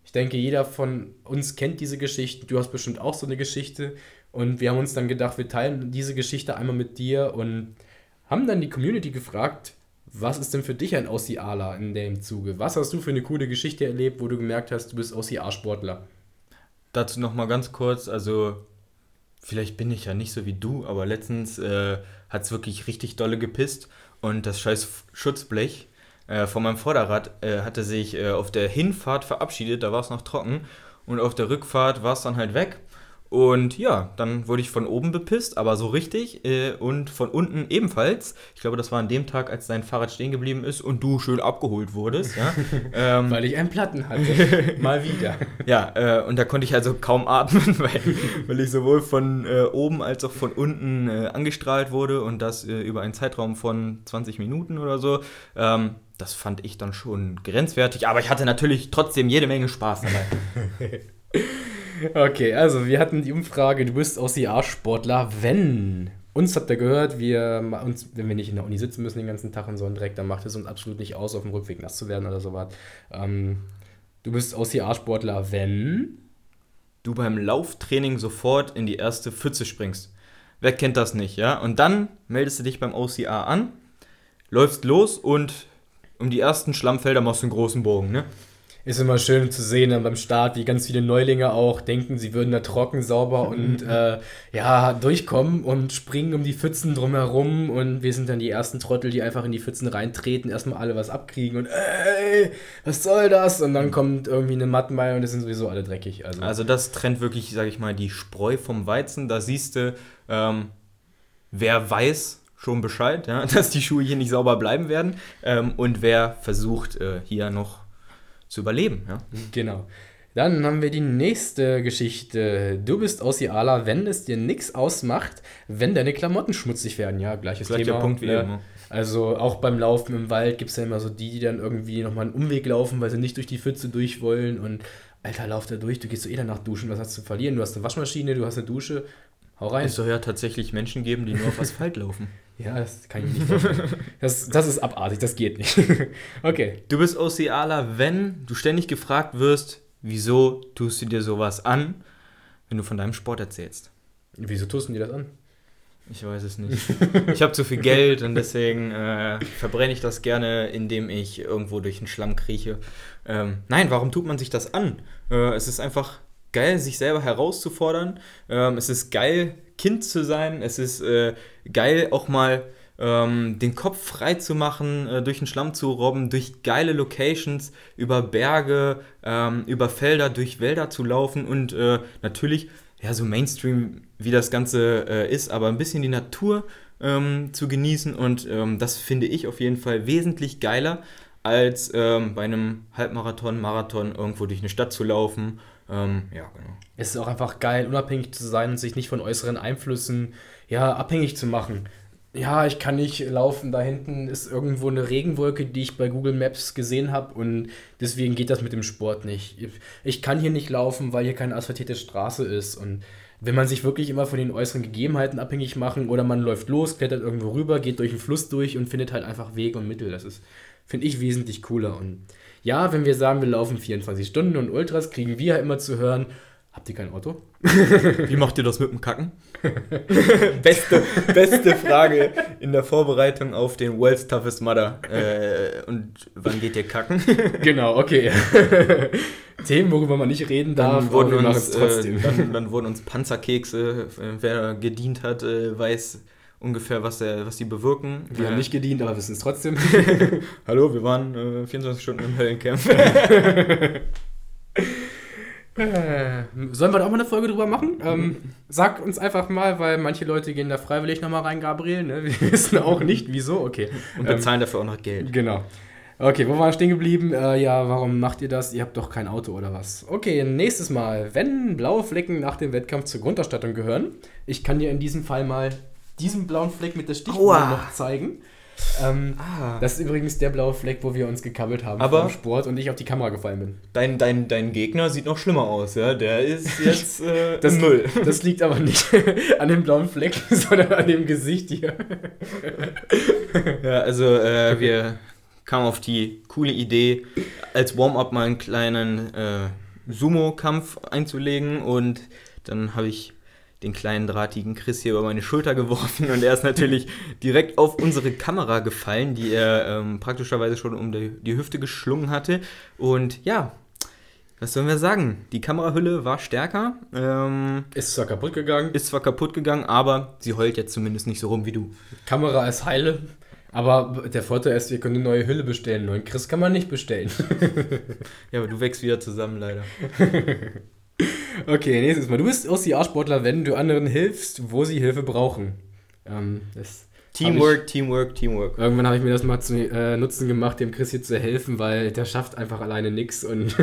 Ich 0.05 0.13
denke, 0.13 0.37
jeder 0.37 0.65
von 0.65 1.15
uns 1.25 1.57
kennt 1.57 1.81
diese 1.81 1.99
Geschichte. 1.99 2.47
Du 2.47 2.59
hast 2.59 2.71
bestimmt 2.71 3.01
auch 3.01 3.15
so 3.15 3.27
eine 3.27 3.37
Geschichte. 3.37 3.97
Und 4.33 4.61
wir 4.61 4.71
haben 4.71 4.79
uns 4.79 4.95
dann 4.95 5.09
gedacht, 5.09 5.39
wir 5.39 5.49
teilen 5.49 5.91
diese 5.91 6.15
Geschichte 6.15 6.57
einmal 6.57 6.77
mit 6.77 6.99
dir 6.99 7.35
und 7.35 7.75
haben 8.29 8.47
dann 8.47 8.61
die 8.61 8.71
Community 8.71 9.11
gefragt, 9.11 9.75
was 10.13 10.39
ist 10.39 10.55
denn 10.55 10.63
für 10.63 10.75
dich 10.75 10.97
ein 10.97 11.09
OCAler 11.09 11.77
in 11.77 11.95
dem 11.95 12.23
Zuge? 12.23 12.59
Was 12.59 12.77
hast 12.77 12.93
du 12.93 13.01
für 13.01 13.11
eine 13.11 13.23
coole 13.23 13.49
Geschichte 13.49 13.85
erlebt, 13.85 14.21
wo 14.21 14.29
du 14.29 14.37
gemerkt 14.37 14.73
hast, 14.73 14.93
du 14.93 14.97
bist 14.97 15.15
OCA-Sportler? 15.15 16.07
Dazu 16.93 17.21
nochmal 17.21 17.49
ganz 17.49 17.73
kurz, 17.73 18.09
also 18.09 18.67
vielleicht 19.43 19.77
bin 19.77 19.91
ich 19.91 20.07
ja 20.07 20.15
nicht 20.15 20.33
so 20.33 20.47
wie 20.47 20.55
du, 20.55 20.87
aber 20.87 21.05
letztens 21.05 21.59
äh, 21.59 21.99
hat 22.29 22.43
es 22.43 22.51
wirklich 22.51 22.87
richtig 22.87 23.17
dolle 23.17 23.39
gepisst 23.39 23.89
und 24.21 24.47
das 24.47 24.61
scheiß 24.61 25.05
Schutzblech 25.13 25.89
äh, 26.27 26.47
von 26.47 26.63
meinem 26.63 26.79
Vorderrad 26.79 27.43
äh, 27.43 27.61
hatte 27.61 27.85
sich 27.85 28.15
äh, 28.15 28.31
auf 28.31 28.51
der 28.51 28.69
Hinfahrt 28.69 29.25
verabschiedet, 29.25 29.83
da 29.83 29.93
war 29.93 30.01
es 30.01 30.11
noch 30.11 30.23
trocken 30.23 30.63
und 31.05 31.21
auf 31.21 31.35
der 31.35 31.51
Rückfahrt 31.51 32.03
war 32.03 32.15
es 32.15 32.23
dann 32.23 32.37
halt 32.37 32.55
weg 32.55 32.79
und 33.29 33.77
ja, 33.77 34.11
dann 34.17 34.47
wurde 34.47 34.63
ich 34.63 34.71
von 34.71 34.87
oben 34.87 35.11
bepisst, 35.11 35.59
aber 35.59 35.77
so 35.77 35.89
richtig. 35.89 36.45
Äh, 36.45 36.73
und 36.73 37.11
von 37.11 37.29
unten 37.29 37.67
ebenfalls. 37.71 38.35
Ich 38.55 38.61
glaube, 38.61 38.77
das 38.77 38.93
war 38.93 39.01
an 39.01 39.09
dem 39.09 39.27
Tag, 39.27 39.51
als 39.51 39.67
dein 39.67 39.83
Fahrrad 39.83 40.13
stehen 40.13 40.31
geblieben 40.31 40.65
ist 40.65 40.81
und 40.81 41.03
du 41.03 41.19
schön 41.19 41.41
abgeholt 41.41 41.95
wurdest. 41.95 42.37
Ja? 42.37 42.55
ähm, 42.93 43.31
weil 43.31 43.45
ich 43.45 43.57
einen 43.57 43.69
Platten 43.69 44.09
hatte. 44.09 44.77
Mal 44.81 45.03
wieder. 45.05 45.37
Ja, 45.67 45.93
äh, 45.95 46.23
und 46.23 46.37
da 46.37 46.45
konnte 46.45 46.65
ich 46.65 46.75
also 46.75 46.95
kaum 46.95 47.27
atmen, 47.27 47.79
weil, 47.79 48.01
weil 48.47 48.61
ich 48.61 48.71
sowohl 48.71 49.03
von 49.03 49.45
äh, 49.47 49.63
oben 49.65 50.03
als 50.03 50.25
auch 50.25 50.33
von 50.33 50.53
unten 50.53 51.09
äh, 51.09 51.27
angestrahlt 51.27 51.91
wurde 51.91 52.23
und 52.23 52.41
das 52.41 52.65
äh, 52.65 52.81
über 52.81 53.03
einen 53.03 53.15
Zeitraum 53.15 53.57
von 53.57 54.01
20 54.05 54.39
Minuten 54.39 54.79
oder 54.79 54.99
so. 54.99 55.21
Ähm, 55.57 55.97
das 56.19 56.33
fand 56.33 56.65
ich 56.65 56.79
dann 56.79 56.93
schon 56.93 57.41
grenzwertig, 57.43 58.09
aber 58.09 58.21
ich 58.21 58.31
hatte 58.31 58.47
natürlich 58.47 58.91
trotzdem 58.91 59.29
jede 59.29 59.47
Menge 59.47 59.69
Spaß 59.69 60.03
dabei. 60.03 61.01
Okay, 62.15 62.55
also 62.55 62.87
wir 62.87 62.99
hatten 62.99 63.23
die 63.23 63.33
Umfrage, 63.33 63.85
du 63.85 63.93
bist 63.93 64.19
OCR-Sportler, 64.19 65.31
wenn. 65.41 66.11
Uns 66.33 66.55
habt 66.55 66.69
ihr 66.69 66.77
gehört, 66.77 67.19
wir, 67.19 67.65
uns, 67.85 68.11
wenn 68.15 68.29
wir 68.29 68.35
nicht 68.35 68.51
in 68.51 68.57
der 68.57 68.65
Uni 68.65 68.77
sitzen 68.77 69.03
müssen 69.03 69.19
den 69.19 69.27
ganzen 69.27 69.53
Tag 69.53 69.69
und 69.69 69.79
so 69.79 69.87
einen 69.87 69.95
Dreck, 69.95 70.15
dann 70.17 70.27
macht 70.27 70.45
es 70.45 70.55
uns 70.55 70.67
absolut 70.67 70.99
nicht 70.99 71.15
aus, 71.15 71.35
auf 71.35 71.43
dem 71.43 71.53
Rückweg 71.53 71.81
nass 71.81 71.97
zu 71.97 72.09
werden 72.09 72.27
oder 72.27 72.41
sowas. 72.41 72.75
Ähm, 73.11 73.59
du 74.23 74.33
bist 74.33 74.55
OCR-Sportler, 74.55 75.51
wenn 75.51 76.19
du 77.03 77.15
beim 77.15 77.39
Lauftraining 77.39 78.19
sofort 78.19 78.77
in 78.77 78.85
die 78.85 78.97
erste 78.97 79.33
Pfütze 79.33 79.65
springst. 79.65 80.13
Wer 80.61 80.73
kennt 80.73 80.97
das 80.97 81.15
nicht, 81.15 81.37
ja? 81.37 81.59
Und 81.59 81.79
dann 81.79 82.09
meldest 82.29 82.59
du 82.59 82.63
dich 82.65 82.81
beim 82.81 82.95
OCR 82.95 83.47
an, 83.47 83.73
läufst 84.51 84.85
los 84.85 85.17
und 85.17 85.67
um 86.19 86.31
die 86.31 86.41
ersten 86.41 86.75
Schlammfelder 86.75 87.21
machst 87.21 87.43
du 87.43 87.47
einen 87.47 87.53
großen 87.53 87.83
Bogen, 87.83 88.11
ne? 88.11 88.25
Ist 88.87 89.01
immer 89.01 89.19
schön 89.19 89.51
zu 89.51 89.63
sehen 89.63 89.91
dann 89.91 90.05
beim 90.05 90.15
Start, 90.15 90.55
wie 90.57 90.65
ganz 90.65 90.87
viele 90.87 91.03
Neulinge 91.03 91.53
auch 91.53 91.81
denken, 91.81 92.19
sie 92.19 92.33
würden 92.33 92.53
da 92.53 92.61
trocken, 92.61 93.03
sauber 93.03 93.49
und 93.49 93.83
äh, 93.83 94.19
ja, 94.53 94.93
durchkommen 94.93 95.65
und 95.65 95.93
springen 95.93 96.33
um 96.35 96.45
die 96.45 96.53
Pfützen 96.53 96.95
drumherum 96.95 97.69
und 97.69 98.05
wir 98.05 98.13
sind 98.13 98.29
dann 98.29 98.39
die 98.39 98.49
ersten 98.49 98.79
Trottel, 98.79 99.11
die 99.11 99.23
einfach 99.23 99.45
in 99.45 99.51
die 99.51 99.59
Pfützen 99.59 99.89
reintreten, 99.89 100.53
erstmal 100.53 100.79
alle 100.79 100.95
was 100.95 101.11
abkriegen 101.11 101.59
und 101.59 101.67
ey, 101.67 102.53
was 102.85 103.03
soll 103.03 103.29
das? 103.29 103.61
Und 103.61 103.75
dann 103.75 103.91
kommt 103.91 104.29
irgendwie 104.29 104.55
eine 104.55 104.67
Mattenball 104.67 105.17
und 105.17 105.25
es 105.25 105.33
sind 105.33 105.41
sowieso 105.41 105.69
alle 105.69 105.83
dreckig. 105.83 106.25
Also, 106.25 106.43
also 106.43 106.63
das 106.63 106.93
trennt 106.93 107.21
wirklich, 107.21 107.51
sag 107.51 107.67
ich 107.67 107.81
mal, 107.81 107.93
die 107.93 108.09
Spreu 108.09 108.57
vom 108.57 108.87
Weizen. 108.87 109.29
Da 109.29 109.41
siehst 109.41 109.75
du, 109.75 109.95
ähm, 110.29 110.67
wer 111.51 111.91
weiß, 111.91 112.41
schon 112.57 112.83
Bescheid, 112.83 113.27
ja, 113.27 113.45
dass 113.53 113.71
die 113.71 113.83
Schuhe 113.83 114.05
hier 114.05 114.17
nicht 114.17 114.31
sauber 114.31 114.57
bleiben 114.57 114.89
werden. 114.89 115.17
Ähm, 115.43 115.73
und 115.77 116.03
wer 116.03 116.37
versucht, 116.41 117.01
äh, 117.01 117.21
hier 117.25 117.51
noch 117.51 117.86
zu 118.49 118.61
überleben. 118.61 119.07
Ja? 119.09 119.19
Genau. 119.53 119.87
Dann 120.37 120.67
haben 120.67 120.83
wir 120.83 120.91
die 120.91 121.01
nächste 121.01 121.83
Geschichte. 121.83 122.79
Du 122.85 122.99
bist 122.99 123.23
Aussiala, 123.23 123.87
wenn 123.87 124.07
es 124.07 124.27
dir 124.27 124.37
nichts 124.37 124.75
ausmacht, 124.75 125.43
wenn 125.67 125.95
deine 125.95 126.13
Klamotten 126.13 126.53
schmutzig 126.53 126.99
werden. 126.99 127.21
Ja, 127.21 127.37
gleiches 127.37 127.69
Gleicher 127.69 127.85
Thema. 127.85 128.01
Punkt 128.01 128.21
wie 128.21 128.27
äh, 128.27 128.41
immer. 128.43 128.61
Also 128.91 129.39
auch 129.39 129.57
beim 129.57 129.79
Laufen 129.79 130.15
im 130.15 130.29
Wald 130.29 130.59
gibt 130.59 130.71
es 130.71 130.77
ja 130.77 130.85
immer 130.85 131.01
so 131.01 131.09
die, 131.09 131.31
die 131.31 131.41
dann 131.41 131.59
irgendwie 131.59 132.03
nochmal 132.03 132.27
einen 132.27 132.35
Umweg 132.35 132.67
laufen, 132.67 133.01
weil 133.01 133.09
sie 133.09 133.17
nicht 133.17 133.39
durch 133.39 133.47
die 133.47 133.57
Pfütze 133.57 133.89
durch 133.89 134.21
wollen. 134.21 134.61
Und 134.61 134.83
Alter, 135.23 135.47
lauf 135.47 135.65
da 135.65 135.77
durch, 135.77 136.01
du 136.01 136.09
gehst 136.09 136.25
so 136.25 136.29
eh 136.29 136.37
danach 136.37 136.59
duschen, 136.59 136.91
was 136.91 136.99
hast 136.99 137.17
du 137.17 137.23
zu 137.23 137.27
verlieren? 137.27 137.57
Du 137.57 137.63
hast 137.63 137.75
eine 137.75 137.83
Waschmaschine, 137.83 138.35
du 138.35 138.45
hast 138.45 138.59
eine 138.59 138.67
Dusche, 138.67 139.07
hau 139.59 139.69
rein. 139.69 139.87
Es 139.87 139.95
soll 139.95 140.09
ja 140.09 140.19
tatsächlich 140.19 140.75
Menschen 140.75 141.03
geben, 141.03 141.25
die 141.25 141.33
nur 141.33 141.49
auf 141.49 141.59
Asphalt 141.59 141.97
laufen. 141.97 142.29
Ja, 142.59 142.79
das 142.79 143.09
kann 143.09 143.25
ich 143.25 143.33
mir 143.33 143.39
nicht 143.39 143.49
vorstellen. 143.49 143.91
Das, 144.21 144.49
das 144.49 144.67
ist 144.67 144.79
abartig, 144.79 145.19
das 145.19 145.37
geht 145.37 145.59
nicht. 145.59 145.79
okay. 146.43 146.83
Du 146.89 146.99
bist 146.99 147.17
Ocealer, 147.17 147.99
wenn 147.99 148.47
du 148.47 148.55
ständig 148.55 148.89
gefragt 148.89 149.39
wirst, 149.39 149.83
wieso 150.03 150.63
tust 150.75 151.03
du 151.03 151.07
dir 151.07 151.23
sowas 151.23 151.65
an, 151.65 151.95
wenn 152.69 152.79
du 152.79 152.85
von 152.85 152.97
deinem 152.97 153.13
Sport 153.13 153.41
erzählst. 153.41 153.91
Wieso 154.37 154.67
tust 154.67 154.89
du 154.89 154.95
dir 154.95 155.01
das 155.01 155.11
an? 155.11 155.27
Ich 156.11 156.25
weiß 156.25 156.45
es 156.45 156.59
nicht. 156.59 156.83
Ich 157.33 157.43
habe 157.43 157.53
zu 157.53 157.65
viel 157.65 157.79
Geld 157.79 158.23
und 158.23 158.37
deswegen 158.37 158.93
äh, 158.93 159.45
verbrenne 159.45 159.93
ich 159.93 160.01
das 160.01 160.23
gerne, 160.23 160.69
indem 160.69 161.11
ich 161.11 161.41
irgendwo 161.41 161.81
durch 161.81 161.99
den 161.99 162.07
Schlamm 162.07 162.37
krieche. 162.37 162.79
Ähm, 163.27 163.59
nein, 163.69 163.91
warum 163.91 164.13
tut 164.13 164.25
man 164.25 164.39
sich 164.39 164.49
das 164.49 164.73
an? 164.73 165.03
Äh, 165.31 165.55
es 165.55 165.67
ist 165.67 165.81
einfach 165.81 166.21
geil, 166.57 166.79
sich 166.79 166.97
selber 166.97 167.21
herauszufordern. 167.21 168.19
Ähm, 168.49 168.79
es 168.79 168.89
ist 168.89 169.11
geil, 169.11 169.57
Kind 169.77 170.03
zu 170.03 170.25
sein. 170.25 170.63
Es 170.63 170.79
ist 170.79 171.03
äh, 171.03 171.35
geil, 171.71 172.09
auch 172.13 172.29
mal 172.29 172.65
ähm, 172.99 173.59
den 173.59 173.75
Kopf 173.75 174.03
frei 174.03 174.35
zu 174.35 174.55
machen, 174.55 175.07
äh, 175.07 175.23
durch 175.23 175.39
den 175.39 175.47
Schlamm 175.47 175.75
zu 175.75 175.93
robben, 175.93 176.31
durch 176.31 176.63
geile 176.63 176.95
Locations, 176.95 177.73
über 177.99 178.23
Berge, 178.23 179.01
ähm, 179.23 179.65
über 179.67 179.91
Felder, 179.91 180.31
durch 180.31 180.59
Wälder 180.59 180.89
zu 180.89 181.05
laufen 181.05 181.47
und 181.47 181.75
äh, 181.75 181.99
natürlich, 182.23 182.71
ja, 183.03 183.13
so 183.13 183.27
Mainstream, 183.27 184.05
wie 184.17 184.31
das 184.31 184.51
Ganze 184.51 185.05
äh, 185.11 185.31
ist, 185.31 185.51
aber 185.51 185.69
ein 185.69 185.77
bisschen 185.77 186.01
die 186.01 186.09
Natur 186.09 186.65
ähm, 187.03 187.51
zu 187.53 187.69
genießen 187.69 188.15
und 188.15 188.49
ähm, 188.51 188.79
das 188.79 188.97
finde 188.97 189.27
ich 189.27 189.47
auf 189.47 189.61
jeden 189.61 189.77
Fall 189.77 190.07
wesentlich 190.07 190.61
geiler, 190.61 191.03
als 191.43 191.93
ähm, 191.93 192.35
bei 192.35 192.45
einem 192.45 192.87
Halbmarathon, 192.95 193.61
Marathon 193.61 194.15
irgendwo 194.15 194.47
durch 194.47 194.61
eine 194.61 194.71
Stadt 194.71 194.93
zu 194.93 195.05
laufen. 195.05 195.61
Ähm, 195.89 196.29
ja, 196.35 196.51
genau. 196.55 196.77
Es 196.97 197.11
ist 197.11 197.17
auch 197.17 197.29
einfach 197.29 197.61
geil, 197.61 197.87
unabhängig 197.87 198.33
zu 198.33 198.45
sein 198.45 198.71
und 198.71 198.77
sich 198.79 198.97
nicht 198.97 199.09
von 199.09 199.21
äußeren 199.21 199.57
Einflüssen 199.57 200.35
ja, 200.69 200.95
abhängig 200.95 201.37
zu 201.37 201.47
machen 201.47 201.89
ja, 202.37 202.67
ich 202.67 202.79
kann 202.79 202.97
nicht 202.97 203.21
laufen, 203.21 203.73
da 203.73 203.81
hinten 203.81 204.29
ist 204.29 204.51
irgendwo 204.51 204.89
eine 204.89 205.09
Regenwolke, 205.09 205.65
die 205.65 205.83
ich 205.83 205.97
bei 205.97 206.09
Google 206.09 206.35
Maps 206.35 206.75
gesehen 206.75 207.11
habe 207.11 207.35
und 207.35 207.69
deswegen 208.01 208.35
geht 208.35 208.51
das 208.51 208.63
mit 208.63 208.73
dem 208.73 208.83
Sport 208.83 209.25
nicht. 209.25 209.57
Ich 210.05 210.23
kann 210.23 210.41
hier 210.41 210.51
nicht 210.51 210.69
laufen, 210.69 211.13
weil 211.13 211.25
hier 211.25 211.35
keine 211.35 211.57
asphaltierte 211.57 211.95
Straße 211.95 212.45
ist 212.45 212.77
und 212.77 213.03
wenn 213.41 213.55
man 213.55 213.69
sich 213.69 213.85
wirklich 213.85 214.11
immer 214.11 214.27
von 214.27 214.39
den 214.39 214.51
äußeren 214.51 214.83
Gegebenheiten 214.83 215.39
abhängig 215.39 215.77
machen 215.77 216.09
oder 216.09 216.25
man 216.25 216.41
läuft 216.41 216.69
los, 216.69 216.99
klettert 216.99 217.23
irgendwo 217.23 217.51
rüber, 217.51 217.81
geht 217.81 217.99
durch 217.99 218.11
den 218.11 218.19
Fluss 218.19 218.49
durch 218.49 218.77
und 218.77 218.89
findet 218.89 219.13
halt 219.13 219.25
einfach 219.25 219.57
Wege 219.57 219.79
und 219.79 219.89
Mittel. 219.89 220.11
Das 220.11 220.25
ist, 220.25 220.43
finde 220.87 221.07
ich, 221.07 221.21
wesentlich 221.21 221.61
cooler. 221.61 221.99
Und 221.99 222.23
ja, 222.67 222.93
wenn 222.93 223.05
wir 223.05 223.15
sagen, 223.15 223.41
wir 223.41 223.49
laufen 223.49 223.79
24 223.79 224.27
Stunden 224.27 224.57
und 224.57 224.71
Ultras, 224.71 225.11
kriegen 225.11 225.39
wir 225.39 225.47
ja 225.47 225.57
immer 225.57 225.79
zu 225.79 225.99
hören, 225.99 226.27
Habt 226.77 226.91
ihr 226.91 226.95
kein 226.95 227.11
Auto? 227.11 227.41
Wie 227.63 228.37
macht 228.37 228.59
ihr 228.59 228.65
das 228.65 228.81
mit 228.81 228.91
dem 228.91 229.01
Kacken? 229.01 229.33
beste, 230.63 231.03
beste 231.33 231.75
Frage 231.75 232.33
in 232.61 232.71
der 232.73 232.85
Vorbereitung 232.85 233.55
auf 233.55 233.79
den 233.79 233.99
World's 233.99 234.27
Toughest 234.27 234.61
Mother. 234.61 235.01
Äh, 235.11 235.89
und 235.91 236.13
wann 236.35 236.61
geht 236.61 236.77
ihr 236.77 236.87
kacken? 236.87 237.23
genau, 237.63 237.97
okay. 237.97 238.31
Themen, 239.67 239.91
worüber 239.91 240.19
man 240.19 240.29
nicht 240.29 240.51
reden 240.51 240.75
darf, 240.75 241.05
dann 241.05 241.13
wurden, 241.13 241.47
uns, 241.47 241.75
äh, 241.75 242.21
dann, 242.23 242.53
dann, 242.53 242.71
wurden 242.71 242.85
uns 242.85 243.01
Panzerkekse, 243.01 244.09
äh, 244.19 244.23
wer 244.41 244.75
gedient 244.75 245.23
hat, 245.23 245.43
äh, 245.45 245.79
weiß 245.79 246.21
ungefähr, 246.61 247.03
was, 247.03 247.19
der, 247.19 247.47
was 247.47 247.57
die 247.57 247.65
bewirken. 247.65 248.27
Wir 248.31 248.49
haben 248.49 248.57
nicht 248.57 248.71
gedient, 248.71 249.03
aber 249.03 249.17
wissen 249.17 249.33
es 249.33 249.39
trotzdem. 249.39 249.77
Hallo, 250.67 250.93
wir 250.93 251.03
waren 251.03 251.67
24 251.67 252.03
Stunden 252.03 252.25
im 252.25 252.37
Höllencamp. 252.39 252.81
Äh, 255.79 256.45
sollen 256.73 256.93
wir 256.93 256.99
da 256.99 257.05
auch 257.05 257.11
mal 257.11 257.21
eine 257.21 257.29
Folge 257.29 257.49
drüber 257.49 257.67
machen? 257.67 257.99
Ähm, 258.03 258.37
sag 258.69 259.05
uns 259.05 259.19
einfach 259.19 259.51
mal, 259.51 259.79
weil 259.79 259.99
manche 259.99 260.25
Leute 260.25 260.55
gehen 260.55 260.71
da 260.71 260.79
freiwillig 260.79 261.21
nochmal 261.21 261.43
rein, 261.43 261.61
Gabriel. 261.61 262.03
Ne? 262.03 262.25
Wir 262.25 262.41
wissen 262.53 262.79
auch 262.79 263.01
nicht, 263.01 263.31
wieso. 263.31 263.61
Okay. 263.61 263.91
Und 264.19 264.27
bezahlen 264.27 264.55
ähm, 264.55 264.61
dafür 264.61 264.81
auch 264.81 264.85
noch 264.85 265.03
Geld. 265.03 265.33
Genau. 265.33 265.65
Okay, 266.19 266.49
wo 266.49 266.53
waren 266.53 266.69
wir 266.69 266.73
stehen 266.73 266.89
geblieben? 266.89 267.35
Äh, 267.35 267.57
ja, 267.57 267.87
warum 267.91 268.19
macht 268.19 268.41
ihr 268.41 268.49
das? 268.49 268.73
Ihr 268.73 268.81
habt 268.81 268.97
doch 268.97 269.11
kein 269.11 269.29
Auto 269.29 269.53
oder 269.53 269.75
was? 269.75 270.07
Okay, 270.09 270.45
nächstes 270.45 270.89
Mal. 270.89 271.35
Wenn 271.35 271.77
blaue 271.77 272.03
Flecken 272.05 272.41
nach 272.41 272.57
dem 272.57 272.73
Wettkampf 272.73 273.05
zur 273.05 273.21
Grundausstattung 273.21 273.75
gehören, 273.75 274.13
ich 274.47 274.65
kann 274.65 274.79
dir 274.79 274.91
in 274.91 274.99
diesem 274.99 275.25
Fall 275.25 275.45
mal 275.45 275.73
diesen 276.19 276.47
blauen 276.47 276.71
Fleck 276.71 276.97
mit 276.97 277.09
der 277.09 277.15
Stichwahl 277.15 277.71
noch 277.71 277.93
zeigen. 277.93 278.39
Ähm, 279.03 279.37
ah. 279.39 279.79
Das 279.81 279.95
ist 279.95 280.01
übrigens 280.01 280.39
der 280.39 280.51
blaue 280.51 280.75
Fleck, 280.75 280.99
wo 281.03 281.15
wir 281.15 281.29
uns 281.29 281.43
gekabbelt 281.43 281.85
haben 281.85 282.01
Aber 282.01 282.23
vom 282.23 282.31
Sport 282.31 282.67
und 282.67 282.77
ich 282.77 282.91
auf 282.91 282.97
die 282.97 283.05
Kamera 283.05 283.31
gefallen 283.31 283.59
bin. 283.59 283.79
Dein, 283.93 284.19
dein, 284.19 284.49
dein 284.49 284.73
Gegner 284.73 285.11
sieht 285.11 285.25
noch 285.25 285.39
schlimmer 285.39 285.63
aus, 285.63 285.95
ja? 285.95 286.15
Der 286.15 286.41
ist 286.41 286.79
jetzt 286.85 287.21
äh, 287.21 287.59
das, 287.59 287.75
Müll. 287.75 288.05
Das 288.25 288.43
liegt 288.43 288.63
aber 288.63 288.79
nicht 288.79 289.07
an 289.59 289.69
dem 289.69 289.83
blauen 289.83 290.09
Fleck, 290.09 290.35
sondern 290.51 290.93
an 290.93 291.07
dem 291.07 291.27
Gesicht 291.27 291.71
hier. 291.71 291.95
ja, 293.83 294.01
also 294.01 294.25
äh, 294.37 294.79
wir 294.79 295.19
kamen 295.65 295.87
auf 295.87 296.01
die 296.01 296.43
coole 296.49 296.73
Idee, 296.73 297.27
als 297.75 297.97
Warm-up 297.97 298.33
mal 298.33 298.47
einen 298.47 298.59
kleinen 298.59 299.35
äh, 299.35 299.69
Sumo-Kampf 300.09 300.99
einzulegen 301.11 301.83
und 301.83 302.21
dann 302.65 302.95
habe 302.95 303.09
ich 303.09 303.33
den 303.83 303.93
kleinen 303.93 304.27
drahtigen 304.27 304.75
Chris 304.75 305.03
hier 305.03 305.13
über 305.13 305.23
meine 305.23 305.43
Schulter 305.43 305.75
geworfen 305.75 306.31
und 306.31 306.43
er 306.43 306.55
ist 306.55 306.65
natürlich 306.65 307.09
direkt 307.43 307.79
auf 307.79 307.97
unsere 307.97 308.33
Kamera 308.33 308.81
gefallen, 308.81 309.35
die 309.35 309.53
er 309.53 309.87
ähm, 309.87 310.19
praktischerweise 310.19 310.77
schon 310.77 310.95
um 310.95 311.13
die, 311.13 311.31
die 311.43 311.57
Hüfte 311.57 311.79
geschlungen 311.79 312.31
hatte. 312.31 312.61
Und 312.97 313.45
ja, 313.45 313.73
was 314.59 314.73
sollen 314.73 314.87
wir 314.87 314.97
sagen? 314.97 315.45
Die 315.53 315.61
Kamerahülle 315.61 316.25
war 316.25 316.39
stärker. 316.39 316.97
Ähm, 317.15 317.85
ist 317.95 318.15
zwar 318.15 318.25
kaputt 318.25 318.55
gegangen. 318.55 318.95
Ist 318.95 319.09
zwar 319.09 319.21
kaputt 319.21 319.53
gegangen, 319.53 319.85
aber 319.85 320.37
sie 320.39 320.55
heult 320.55 320.79
jetzt 320.79 320.95
zumindest 320.95 321.27
nicht 321.27 321.41
so 321.41 321.49
rum 321.49 321.67
wie 321.67 321.73
du. 321.73 321.91
Kamera 322.25 322.67
ist 322.67 322.87
heile. 322.87 323.19
Aber 323.73 324.27
der 324.27 324.43
Vorteil 324.43 324.75
ist, 324.75 324.91
wir 324.91 324.99
können 325.01 325.17
eine 325.17 325.25
neue 325.25 325.47
Hülle 325.47 325.63
bestellen. 325.63 326.07
Neuen 326.07 326.25
Chris 326.25 326.49
kann 326.49 326.61
man 326.61 326.73
nicht 326.73 326.89
bestellen. 326.89 327.31
ja, 328.51 328.61
aber 328.61 328.69
du 328.69 328.81
wächst 328.81 329.03
wieder 329.03 329.21
zusammen, 329.21 329.61
leider. 329.61 329.85
Okay, 331.67 332.01
nächstes 332.01 332.29
Mal. 332.29 332.39
Du 332.39 332.45
bist 332.45 332.69
OCR-Sportler, 332.69 333.45
wenn 333.45 333.65
du 333.65 333.75
anderen 333.75 334.07
hilfst, 334.07 334.71
wo 334.71 334.85
sie 334.85 334.99
Hilfe 334.99 335.23
brauchen. 335.23 335.75
Ähm, 336.27 336.61
Teamwork, 337.37 337.83
ich, 337.87 337.93
Teamwork, 337.93 338.35
Teamwork. 338.35 338.79
Irgendwann 338.79 339.07
habe 339.07 339.19
ich 339.19 339.23
mir 339.23 339.31
das 339.31 339.43
mal 339.43 339.61
zu 339.61 339.77
äh, 339.77 340.17
Nutzen 340.17 340.49
gemacht, 340.49 340.81
dem 340.81 340.91
Chris 340.91 341.11
hier 341.11 341.23
zu 341.23 341.39
helfen, 341.39 341.79
weil 341.79 342.11
der 342.11 342.25
schafft 342.25 342.57
einfach 342.57 342.81
alleine 342.81 343.11
nichts 343.11 343.45
und 343.45 343.77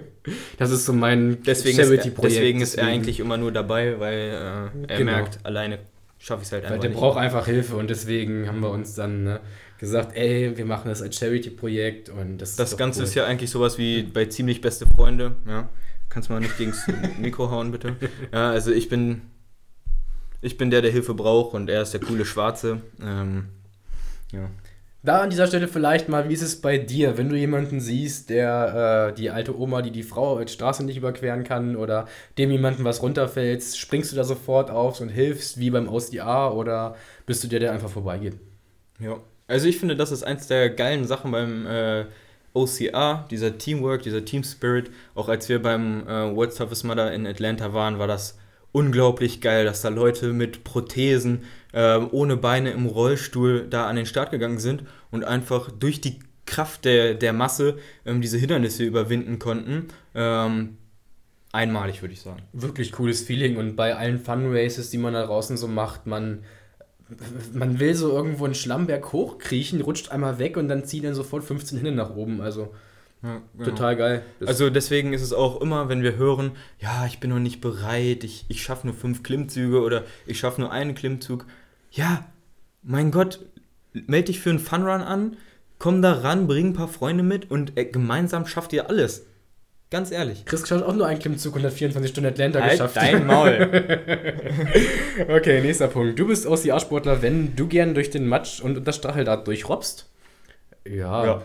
das 0.58 0.70
ist 0.70 0.84
so 0.84 0.92
mein 0.92 1.38
Charity-Projekt. 1.44 2.22
Deswegen 2.22 2.60
ist 2.60 2.74
er 2.74 2.86
eigentlich 2.86 3.20
immer 3.20 3.38
nur 3.38 3.50
dabei, 3.50 3.98
weil 3.98 4.18
äh, 4.18 4.92
er 4.92 4.98
genau. 4.98 5.12
merkt, 5.12 5.38
alleine 5.44 5.78
schaffe 6.18 6.42
ich 6.42 6.48
es 6.48 6.52
halt 6.52 6.64
einfach 6.64 6.74
weil 6.74 6.80
der 6.80 6.90
nicht. 6.90 6.98
braucht 6.98 7.18
einfach 7.18 7.46
Hilfe 7.46 7.76
und 7.76 7.88
deswegen 7.88 8.46
haben 8.46 8.60
wir 8.60 8.70
uns 8.70 8.94
dann 8.94 9.24
ne, 9.24 9.40
gesagt, 9.78 10.14
ey, 10.16 10.56
wir 10.56 10.66
machen 10.66 10.88
das 10.88 11.00
als 11.00 11.16
Charity-Projekt 11.16 12.10
und 12.10 12.38
das 12.38 12.56
Das 12.56 12.76
Ganze 12.76 13.00
cool. 13.00 13.04
ist 13.04 13.14
ja 13.14 13.24
eigentlich 13.24 13.50
sowas 13.50 13.78
wie 13.78 14.02
bei 14.02 14.26
ziemlich 14.26 14.60
beste 14.60 14.86
Freunde, 14.86 15.36
ja. 15.46 15.70
Kannst 16.08 16.28
du 16.28 16.32
mal 16.32 16.40
nicht 16.40 16.56
gegen 16.56 16.72
das 16.72 17.18
Mikro 17.18 17.50
hauen, 17.50 17.70
bitte? 17.70 17.96
Ja, 18.32 18.50
also 18.50 18.72
ich 18.72 18.88
bin, 18.88 19.22
ich 20.40 20.56
bin 20.56 20.70
der, 20.70 20.82
der 20.82 20.90
Hilfe 20.90 21.14
braucht 21.14 21.54
und 21.54 21.68
er 21.68 21.82
ist 21.82 21.92
der 21.92 22.00
coole 22.00 22.24
Schwarze. 22.24 22.80
Ähm, 23.02 23.48
ja. 24.32 24.48
Da 25.02 25.20
an 25.20 25.30
dieser 25.30 25.46
Stelle 25.46 25.68
vielleicht 25.68 26.08
mal, 26.08 26.28
wie 26.28 26.34
ist 26.34 26.42
es 26.42 26.60
bei 26.60 26.76
dir, 26.76 27.16
wenn 27.16 27.28
du 27.28 27.36
jemanden 27.36 27.80
siehst, 27.80 28.30
der 28.30 29.10
äh, 29.10 29.14
die 29.14 29.30
alte 29.30 29.58
Oma, 29.58 29.80
die 29.80 29.92
die 29.92 30.02
Frau 30.02 30.36
als 30.36 30.52
Straße 30.52 30.84
nicht 30.84 30.96
überqueren 30.96 31.44
kann 31.44 31.76
oder 31.76 32.08
dem 32.36 32.50
jemanden 32.50 32.84
was 32.84 33.00
runterfällt, 33.00 33.62
springst 33.62 34.10
du 34.10 34.16
da 34.16 34.24
sofort 34.24 34.70
auf 34.70 35.00
und 35.00 35.08
hilfst 35.08 35.58
wie 35.58 35.70
beim 35.70 35.88
OCA 35.88 36.50
oder 36.50 36.96
bist 37.26 37.44
du 37.44 37.48
der, 37.48 37.60
der 37.60 37.72
einfach 37.72 37.90
vorbeigeht? 37.90 38.34
Ja, 38.98 39.18
also 39.46 39.68
ich 39.68 39.78
finde, 39.78 39.94
das 39.94 40.10
ist 40.10 40.24
eins 40.24 40.48
der 40.48 40.68
geilen 40.68 41.06
Sachen 41.06 41.30
beim 41.30 41.66
äh, 41.66 42.04
OCR, 42.58 43.26
dieser 43.30 43.58
Teamwork, 43.58 44.02
dieser 44.02 44.24
Team 44.24 44.42
Spirit. 44.42 44.90
Auch 45.14 45.28
als 45.28 45.48
wir 45.48 45.62
beim 45.62 46.06
äh, 46.06 46.34
World's 46.34 46.56
Toughest 46.56 46.84
Mother 46.84 47.12
in 47.12 47.26
Atlanta 47.26 47.72
waren, 47.72 47.98
war 47.98 48.06
das 48.06 48.38
unglaublich 48.72 49.40
geil, 49.40 49.64
dass 49.64 49.82
da 49.82 49.88
Leute 49.88 50.32
mit 50.32 50.64
Prothesen, 50.64 51.44
äh, 51.72 51.96
ohne 51.96 52.36
Beine 52.36 52.70
im 52.70 52.86
Rollstuhl 52.86 53.66
da 53.68 53.86
an 53.86 53.96
den 53.96 54.06
Start 54.06 54.30
gegangen 54.30 54.58
sind 54.58 54.84
und 55.10 55.24
einfach 55.24 55.70
durch 55.70 56.00
die 56.00 56.18
Kraft 56.46 56.84
der, 56.84 57.14
der 57.14 57.32
Masse 57.32 57.78
ähm, 58.04 58.20
diese 58.20 58.38
Hindernisse 58.38 58.84
überwinden 58.84 59.38
konnten. 59.38 59.88
Ähm, 60.14 60.78
einmalig, 61.52 62.02
würde 62.02 62.14
ich 62.14 62.20
sagen. 62.20 62.42
Wirklich 62.52 62.92
cooles 62.92 63.22
Feeling 63.22 63.56
und 63.56 63.76
bei 63.76 63.96
allen 63.96 64.18
Funraces, 64.18 64.90
die 64.90 64.98
man 64.98 65.14
da 65.14 65.26
draußen 65.26 65.56
so 65.56 65.68
macht, 65.68 66.06
man 66.06 66.44
man 67.52 67.80
will 67.80 67.94
so 67.94 68.10
irgendwo 68.10 68.44
einen 68.44 68.54
Schlammberg 68.54 69.12
hochkriechen, 69.12 69.80
rutscht 69.80 70.10
einmal 70.10 70.38
weg 70.38 70.56
und 70.56 70.68
dann 70.68 70.84
zieht 70.84 71.04
dann 71.04 71.14
sofort 71.14 71.44
15 71.44 71.78
Hände 71.78 71.92
nach 71.92 72.14
oben. 72.14 72.40
Also 72.40 72.74
ja, 73.22 73.42
genau. 73.56 73.70
total 73.70 73.96
geil. 73.96 74.22
Das 74.40 74.48
also 74.48 74.70
deswegen 74.70 75.12
ist 75.12 75.22
es 75.22 75.32
auch 75.32 75.60
immer, 75.60 75.88
wenn 75.88 76.02
wir 76.02 76.16
hören, 76.16 76.52
ja, 76.78 77.06
ich 77.06 77.18
bin 77.18 77.30
noch 77.30 77.38
nicht 77.38 77.60
bereit, 77.60 78.24
ich, 78.24 78.44
ich 78.48 78.62
schaffe 78.62 78.86
nur 78.86 78.94
fünf 78.94 79.22
Klimmzüge 79.22 79.80
oder 79.80 80.04
ich 80.26 80.38
schaffe 80.38 80.60
nur 80.60 80.70
einen 80.70 80.94
Klimmzug. 80.94 81.46
Ja, 81.90 82.26
mein 82.82 83.10
Gott, 83.10 83.40
melde 83.92 84.26
dich 84.26 84.40
für 84.40 84.50
einen 84.50 84.58
Funrun 84.58 85.00
an, 85.00 85.36
komm 85.78 86.02
da 86.02 86.12
ran, 86.12 86.46
bring 86.46 86.68
ein 86.68 86.74
paar 86.74 86.88
Freunde 86.88 87.24
mit 87.24 87.50
und 87.50 87.76
äh, 87.76 87.86
gemeinsam 87.86 88.46
schafft 88.46 88.72
ihr 88.72 88.88
alles. 88.88 89.26
Ganz 89.90 90.10
ehrlich. 90.10 90.44
Chris 90.44 90.70
hat 90.70 90.82
auch 90.82 90.94
nur 90.94 91.06
einen 91.06 91.18
Klimmzug 91.18 91.54
124 91.54 92.10
Stunden 92.10 92.28
Atlanta 92.28 92.60
Halt 92.60 92.72
geschafft. 92.72 92.96
dein 92.96 93.26
Maul. 93.26 93.68
okay, 95.28 95.62
nächster 95.62 95.88
Punkt. 95.88 96.18
Du 96.18 96.26
bist 96.26 96.46
OCR-Sportler, 96.46 97.22
wenn 97.22 97.56
du 97.56 97.66
gern 97.68 97.94
durch 97.94 98.10
den 98.10 98.28
Matsch 98.28 98.60
und 98.60 98.86
das 98.86 98.96
Stacheldraht 98.96 99.46
durchrobbst. 99.46 100.06
Ja. 100.86 101.24
Ja. 101.24 101.42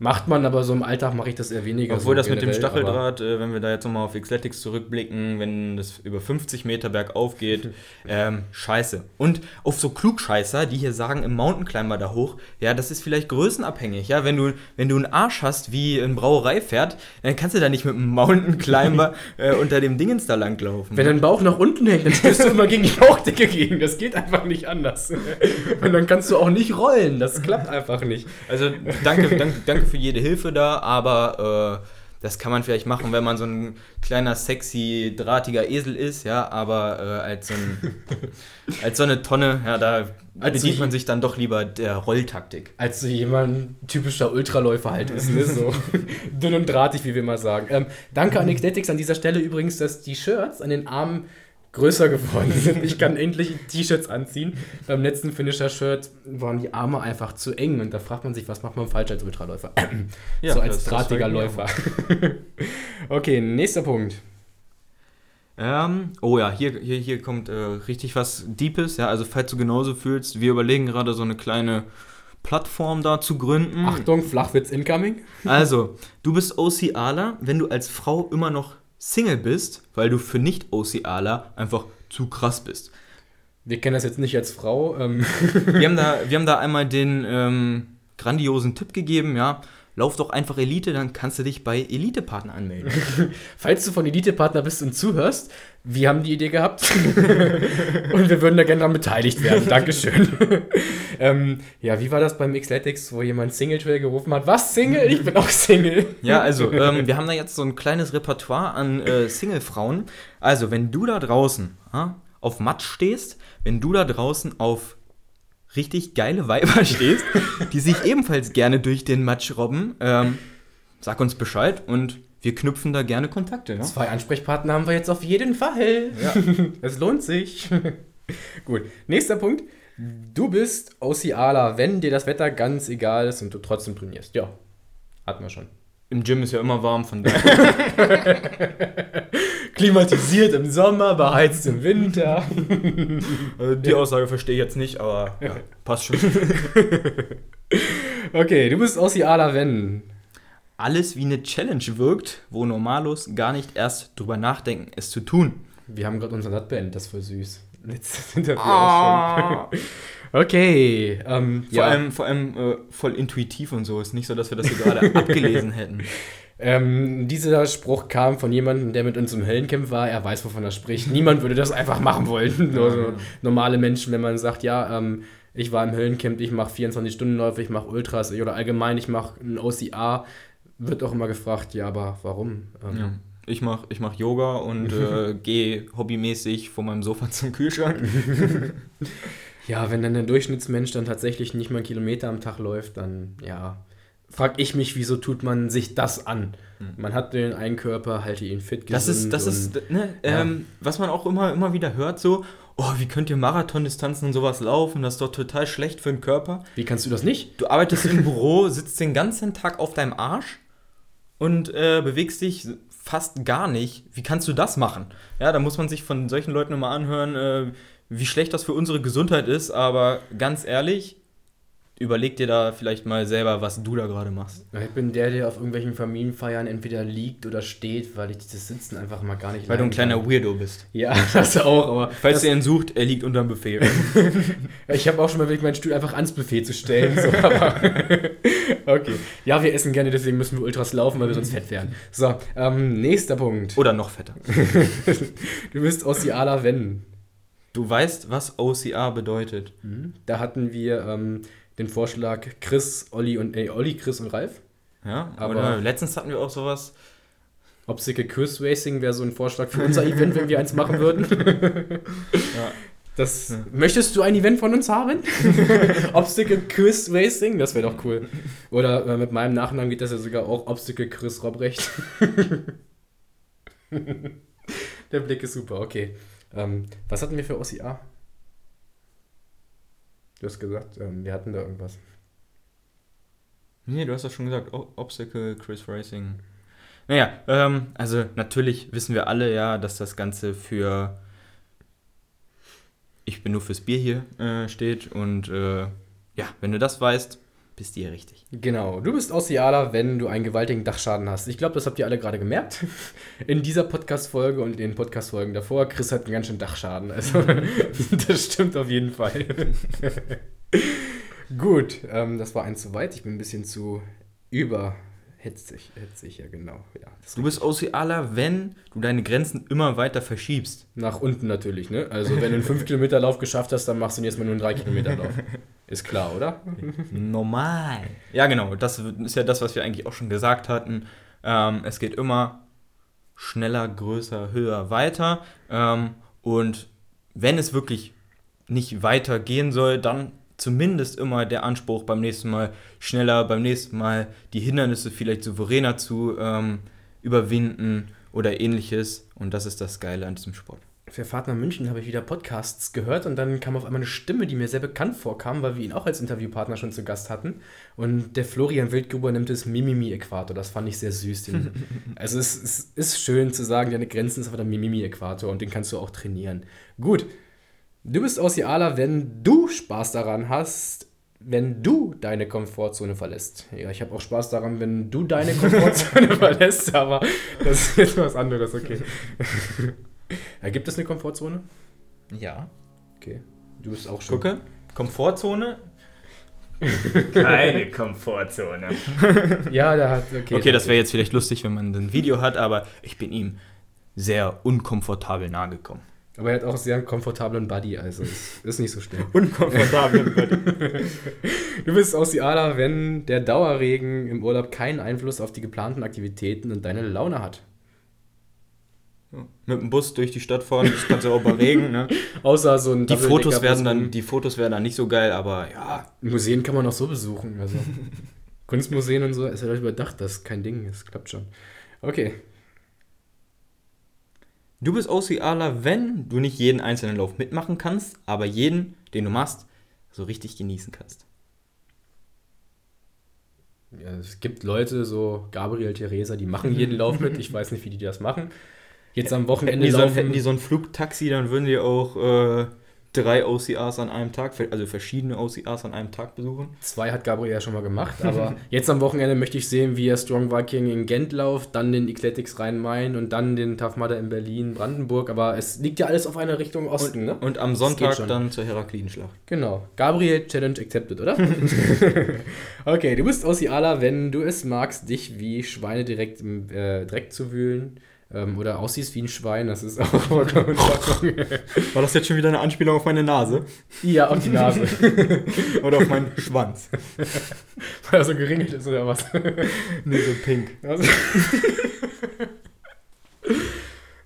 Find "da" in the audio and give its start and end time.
3.58-3.72, 11.98-12.12, 17.60-17.68, 20.26-20.36, 30.52-30.78, 39.78-40.08, 57.92-57.98, 73.02-73.20, 85.96-86.18, 86.46-86.58, 98.56-98.62, 107.26-107.32, 111.06-111.18, 113.92-114.04, 122.92-123.02, 215.50-215.58, 222.46-222.72, 223.96-224.06, 250.26-250.38, 281.52-281.60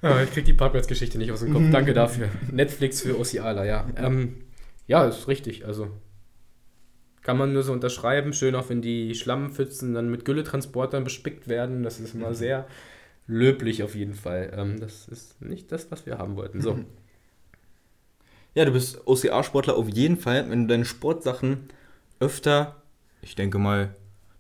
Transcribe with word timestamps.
ja, 0.03 0.23
ich 0.25 0.33
krieg 0.33 0.45
die 0.45 0.55
Parkplatzgeschichte 0.55 1.19
nicht 1.19 1.31
aus 1.31 1.41
dem 1.41 1.53
Kopf. 1.53 1.65
Danke 1.71 1.95
dafür. 1.95 2.29
Netflix 2.51 3.03
für 3.03 3.19
Ossiala, 3.19 3.65
ja. 3.65 3.87
Ähm, 3.97 4.35
ja, 4.87 5.07
ist 5.07 5.29
richtig. 5.29 5.65
Also 5.65 5.89
kann 7.23 7.39
man 7.39 7.53
nur 7.53 7.63
so 7.63 7.73
unterschreiben. 7.73 8.33
Schön 8.33 8.57
auch, 8.57 8.69
wenn 8.69 8.83
die 8.83 9.15
Schlammpfützen 9.15 9.95
dann 9.95 10.11
mit 10.11 10.25
Gülletransportern 10.25 11.05
bespickt 11.05 11.47
werden. 11.47 11.85
Das 11.85 12.01
ist 12.01 12.15
immer 12.15 12.35
sehr 12.35 12.67
löblich 13.27 13.83
auf 13.83 13.95
jeden 13.95 14.15
Fall. 14.15 14.53
Ähm, 14.57 14.81
das 14.81 15.09
ist 15.09 15.41
nicht 15.41 15.73
das, 15.73 15.91
was 15.91 16.07
wir 16.07 16.19
haben 16.19 16.37
wollten. 16.37 16.61
So. 16.61 16.79
Ja, 18.55 18.67
du 18.67 18.73
bist 18.73 19.07
OCA-Sportler 19.07 19.77
auf 19.77 19.89
jeden 19.89 20.19
Fall, 20.19 20.51
wenn 20.51 20.63
du 20.63 20.75
deine 20.75 20.85
Sportsachen 20.85 21.69
öfter, 22.21 22.83
ich 23.23 23.35
denke 23.35 23.59
mal, 23.59 23.95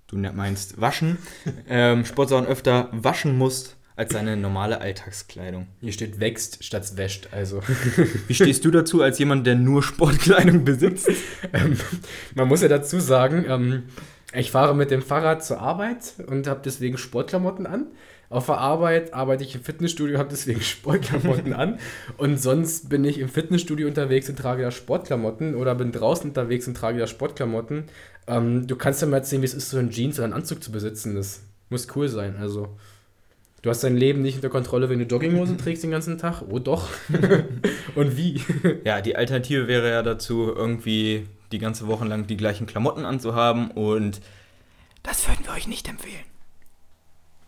du 0.06 0.18
meinst 0.18 0.78
waschen, 0.78 1.16
ähm, 1.66 2.04
Sportsachen 2.04 2.44
öfter 2.44 2.90
waschen 2.92 3.38
musst 3.38 3.78
als 3.96 4.12
deine 4.12 4.36
normale 4.36 4.80
Alltagskleidung. 4.80 5.66
Hier 5.80 5.92
steht 5.92 6.20
wächst 6.20 6.62
statt 6.64 6.96
wäscht, 6.96 7.28
also. 7.32 7.62
Wie 8.26 8.34
stehst 8.34 8.64
du 8.64 8.70
dazu 8.70 9.02
als 9.02 9.18
jemand, 9.18 9.46
der 9.46 9.54
nur 9.54 9.82
Sportkleidung 9.82 10.64
besitzt? 10.64 11.10
ähm, 11.54 11.78
man 12.34 12.48
muss 12.48 12.62
ja 12.62 12.68
dazu 12.68 13.00
sagen, 13.00 13.44
ähm, 13.48 13.84
ich 14.34 14.50
fahre 14.50 14.74
mit 14.74 14.90
dem 14.90 15.02
Fahrrad 15.02 15.44
zur 15.44 15.60
Arbeit 15.60 16.14
und 16.26 16.46
habe 16.46 16.60
deswegen 16.64 16.98
Sportklamotten 16.98 17.66
an. 17.66 17.86
Auf 18.32 18.46
der 18.46 18.56
Arbeit 18.56 19.12
arbeite 19.12 19.44
ich 19.44 19.54
im 19.54 19.62
Fitnessstudio, 19.62 20.18
habe 20.18 20.30
deswegen 20.30 20.60
Sportklamotten 20.62 21.52
an. 21.52 21.78
Und 22.16 22.40
sonst 22.40 22.88
bin 22.88 23.04
ich 23.04 23.18
im 23.18 23.28
Fitnessstudio 23.28 23.86
unterwegs 23.86 24.28
und 24.30 24.38
trage 24.38 24.62
da 24.62 24.70
Sportklamotten 24.70 25.54
oder 25.54 25.74
bin 25.74 25.92
draußen 25.92 26.30
unterwegs 26.30 26.66
und 26.66 26.74
trage 26.74 26.98
da 26.98 27.06
Sportklamotten. 27.06 27.84
Ähm, 28.26 28.66
du 28.66 28.76
kannst 28.76 29.02
ja 29.02 29.08
mal 29.08 29.18
erzählen, 29.18 29.42
wie 29.42 29.46
es 29.46 29.54
ist, 29.54 29.68
so 29.68 29.76
einen 29.76 29.90
Jeans 29.90 30.18
oder 30.18 30.24
einen 30.24 30.32
Anzug 30.32 30.62
zu 30.62 30.72
besitzen. 30.72 31.14
Das 31.14 31.42
muss 31.68 31.88
cool 31.94 32.08
sein. 32.08 32.36
Also, 32.40 32.68
du 33.60 33.68
hast 33.68 33.84
dein 33.84 33.98
Leben 33.98 34.22
nicht 34.22 34.36
unter 34.36 34.48
Kontrolle, 34.48 34.88
wenn 34.88 34.98
du 34.98 35.04
Jogginghosen 35.04 35.58
trägst 35.62 35.82
den 35.82 35.90
ganzen 35.90 36.16
Tag. 36.16 36.40
Oh 36.48 36.58
doch. 36.58 36.88
und 37.94 38.16
wie? 38.16 38.40
Ja, 38.84 39.02
die 39.02 39.14
Alternative 39.14 39.68
wäre 39.68 39.90
ja 39.90 40.02
dazu, 40.02 40.50
irgendwie 40.56 41.26
die 41.52 41.58
ganze 41.58 41.86
Woche 41.86 42.04
lang 42.04 42.26
die 42.26 42.36
gleichen 42.36 42.66
Klamotten 42.66 43.04
anzuhaben. 43.04 43.70
Und 43.70 44.20
das 45.02 45.28
würden 45.28 45.44
wir 45.44 45.52
euch 45.52 45.68
nicht 45.68 45.88
empfehlen 45.88 46.24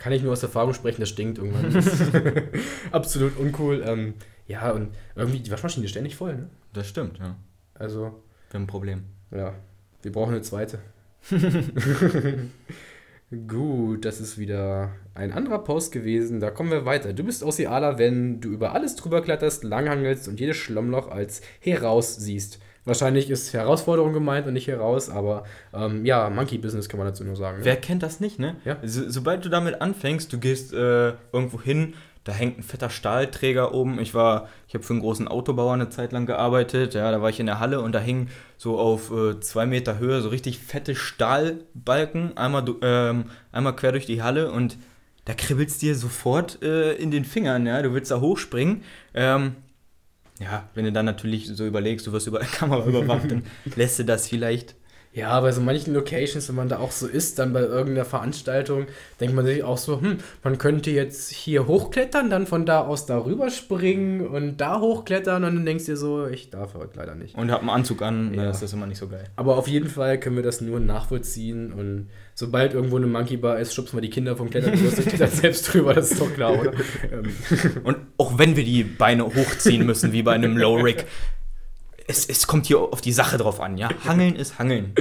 kann 0.05 0.13
ich 0.13 0.23
nur 0.23 0.33
aus 0.33 0.43
Erfahrung 0.43 0.75
sprechen, 0.75 1.01
das 1.01 1.09
stinkt 1.09 1.39
irgendwann. 1.39 1.75
absolut 2.93 3.39
uncool. 3.39 3.83
Ähm, 3.87 4.13
ja, 4.47 4.71
und 4.71 4.91
irgendwie 5.17 5.39
die 5.39 5.51
Waschmaschine 5.51 5.87
ist 5.87 5.93
ständig 5.93 6.15
voll, 6.15 6.37
ne? 6.37 6.51
Das 6.75 6.87
stimmt, 6.87 7.19
ja. 7.19 7.37
Also. 7.73 8.21
Wir 8.51 8.55
haben 8.59 8.65
ein 8.65 8.67
Problem. 8.67 9.05
Ja. 9.31 9.55
Wir 10.03 10.13
brauchen 10.13 10.35
eine 10.35 10.43
zweite. 10.43 10.81
Gut, 13.49 14.05
das 14.05 14.21
ist 14.21 14.37
wieder 14.37 14.93
ein 15.15 15.33
anderer 15.33 15.65
Post 15.65 15.91
gewesen. 15.91 16.39
Da 16.39 16.51
kommen 16.51 16.71
wir 16.71 16.85
weiter. 16.85 17.15
Du 17.15 17.25
bist 17.25 17.43
Ossiala, 17.43 17.97
wenn 17.99 18.43
du 18.43 18.51
über 18.51 18.75
alles 18.75 18.97
drüber 18.97 19.23
kletterst, 19.23 19.65
langhangelst 19.65 20.29
und 20.29 20.39
jedes 20.39 20.59
Schlammloch 20.59 21.09
als 21.09 21.41
heraus 21.61 22.17
siehst. 22.17 22.61
Wahrscheinlich 22.85 23.31
ist 23.31 23.53
Herausforderung 23.55 24.13
gemeint 24.13 24.47
und 24.47 24.53
nicht 24.53 24.69
heraus, 24.69 25.09
aber 25.09 25.45
ähm, 25.73 26.05
ja, 26.05 26.29
Monkey 26.29 26.59
Business 26.59 26.89
kann 26.89 26.99
man 26.99 27.07
dazu 27.07 27.25
nur 27.25 27.37
sagen. 27.37 27.59
Ne? 27.59 27.65
Wer 27.65 27.77
kennt 27.77 28.03
das 28.03 28.21
nicht, 28.21 28.39
ne? 28.39 28.57
Ja. 28.65 28.77
So, 28.83 29.09
sobald 29.09 29.45
du 29.45 29.49
damit 29.49 29.81
anfängst, 29.81 30.33
du 30.33 30.39
gehst 30.39 30.75
äh, 30.75 31.15
irgendwo 31.33 31.61
hin, 31.61 31.95
da 32.25 32.33
hängt 32.33 32.59
ein 32.59 32.63
fetter 32.63 32.91
Stahlträger 32.91 33.75
oben. 33.75 33.99
Ich 34.01 34.15
war, 34.15 34.49
ich 34.69 34.75
habe 34.75 34.85
für 34.85 34.93
einen 34.93 35.01
großen 35.01 35.29
Autobauer 35.29 35.75
eine 35.75 35.89
Zeit 35.89 36.13
lang 36.13 36.27
gearbeitet, 36.27 36.95
ja, 36.95 37.11
da 37.11 37.23
war 37.23 37.31
ich 37.31 37.41
in 37.41 37.47
der 37.47 37.61
Halle 37.61 37.81
und 37.81 37.93
da 37.93 38.01
hingen 38.01 38.29
so 38.59 38.79
auf 38.79 39.11
äh, 39.11 39.41
zwei 39.41 39.65
Meter 39.65 39.99
Höhe 39.99 40.21
so 40.21 40.29
richtig 40.29 40.59
fette 40.59 40.95
Stahlbalken, 40.95 42.37
einmal, 42.37 42.65
ähm, 42.83 43.27
einmal 43.53 43.77
quer 43.77 43.93
durch 43.93 44.07
die 44.07 44.23
Halle 44.23 44.51
und 44.51 44.79
da 45.25 45.33
kribbelst 45.33 45.81
dir 45.81 45.95
sofort 45.95 46.63
äh, 46.63 46.93
in 46.95 47.11
den 47.11 47.25
Fingern, 47.25 47.67
ja, 47.67 47.81
du 47.81 47.95
willst 47.95 48.11
da 48.11 48.21
hochspringen. 48.21 48.83
Ähm, 49.15 49.57
ja, 50.41 50.69
wenn 50.75 50.85
du 50.85 50.93
dann 50.93 51.07
natürlich 51.07 51.47
so 51.47 51.67
überlegst, 51.67 52.07
du 52.07 52.13
wirst 52.13 52.27
über 52.27 52.41
Kamera 52.41 52.85
überwacht, 52.87 53.31
dann 53.31 53.45
lässt 53.77 53.99
du 53.99 54.05
das 54.05 54.29
vielleicht. 54.29 54.75
Ja, 55.15 55.41
bei 55.41 55.53
so 55.53 55.61
manchen 55.61 55.95
Locations, 55.95 56.49
wenn 56.49 56.57
man 56.57 56.69
da 56.69 56.79
auch 56.81 56.91
so 56.91 57.07
ist, 57.07 57.39
dann 57.39 57.53
bei 57.53 57.61
irgendeiner 57.61 58.05
Veranstaltung, 58.05 58.87
denkt 59.21 59.37
man 59.37 59.47
sich 59.47 59.63
auch 59.63 59.79
so, 59.79 60.01
hm, 60.01 60.19
man 60.43 60.59
könnte 60.59 60.91
jetzt 60.91 61.31
hier 61.31 61.69
hochklettern, 61.69 62.31
dann 62.31 62.49
von 62.49 62.67
da 62.67 62.81
aus 62.81 63.07
da 63.07 63.19
rüberspringen 63.25 64.27
und 64.27 64.57
da 64.57 64.81
hochklettern 64.81 65.45
und 65.45 65.55
dann 65.55 65.65
denkst 65.67 65.87
du 65.87 65.93
dir 65.93 65.97
so, 65.97 66.27
ich 66.27 66.51
darf 66.51 66.75
heute 66.75 66.99
leider 66.99 67.15
nicht. 67.15 67.37
Und 67.37 67.53
hab 67.53 67.61
einen 67.61 67.71
Anzug 67.71 68.03
an, 68.03 68.35
Ja. 68.35 68.43
dann 68.43 68.51
ist 68.51 68.61
das 68.63 68.73
immer 68.73 68.87
nicht 68.89 68.99
so 68.99 69.07
geil. 69.07 69.25
Aber 69.37 69.57
auf 69.57 69.69
jeden 69.69 69.89
Fall 69.89 70.19
können 70.19 70.35
wir 70.35 70.43
das 70.43 70.61
nur 70.61 70.81
nachvollziehen 70.81 71.73
und 71.73 72.09
sobald 72.35 72.75
irgendwo 72.75 72.97
eine 72.97 73.07
Monkey 73.07 73.37
Bar 73.37 73.61
ist, 73.61 73.73
schubsen 73.73 73.97
wir 73.97 74.03
die 74.03 74.11
Kinder 74.11 74.37
vom 74.37 74.51
Klettergerüst 74.51 74.99
und 74.99 75.07
klettern 75.07 75.31
selbst 75.33 75.73
drüber, 75.73 75.95
das 75.95 76.11
ist 76.11 76.21
doch 76.21 76.35
klar, 76.35 76.59
oder? 76.59 76.73
ähm, 77.13 77.31
Und 77.85 77.99
auch 78.19 78.37
wenn 78.39 78.57
wir 78.57 78.65
die 78.65 78.83
Beine 78.83 79.25
hochziehen 79.25 79.87
müssen, 79.87 80.13
wie 80.13 80.25
bei 80.25 80.33
einem 80.33 80.57
Low 80.57 80.75
Rig, 80.75 81.05
es, 82.07 82.27
es 82.27 82.47
kommt 82.47 82.67
hier 82.67 82.81
auf 82.81 83.01
die 83.01 83.13
Sache 83.13 83.39
drauf 83.39 83.61
an, 83.61 83.77
ja. 83.79 83.89
Hangeln 84.05 84.37
ist 84.37 84.59
Hangeln. 84.59 84.95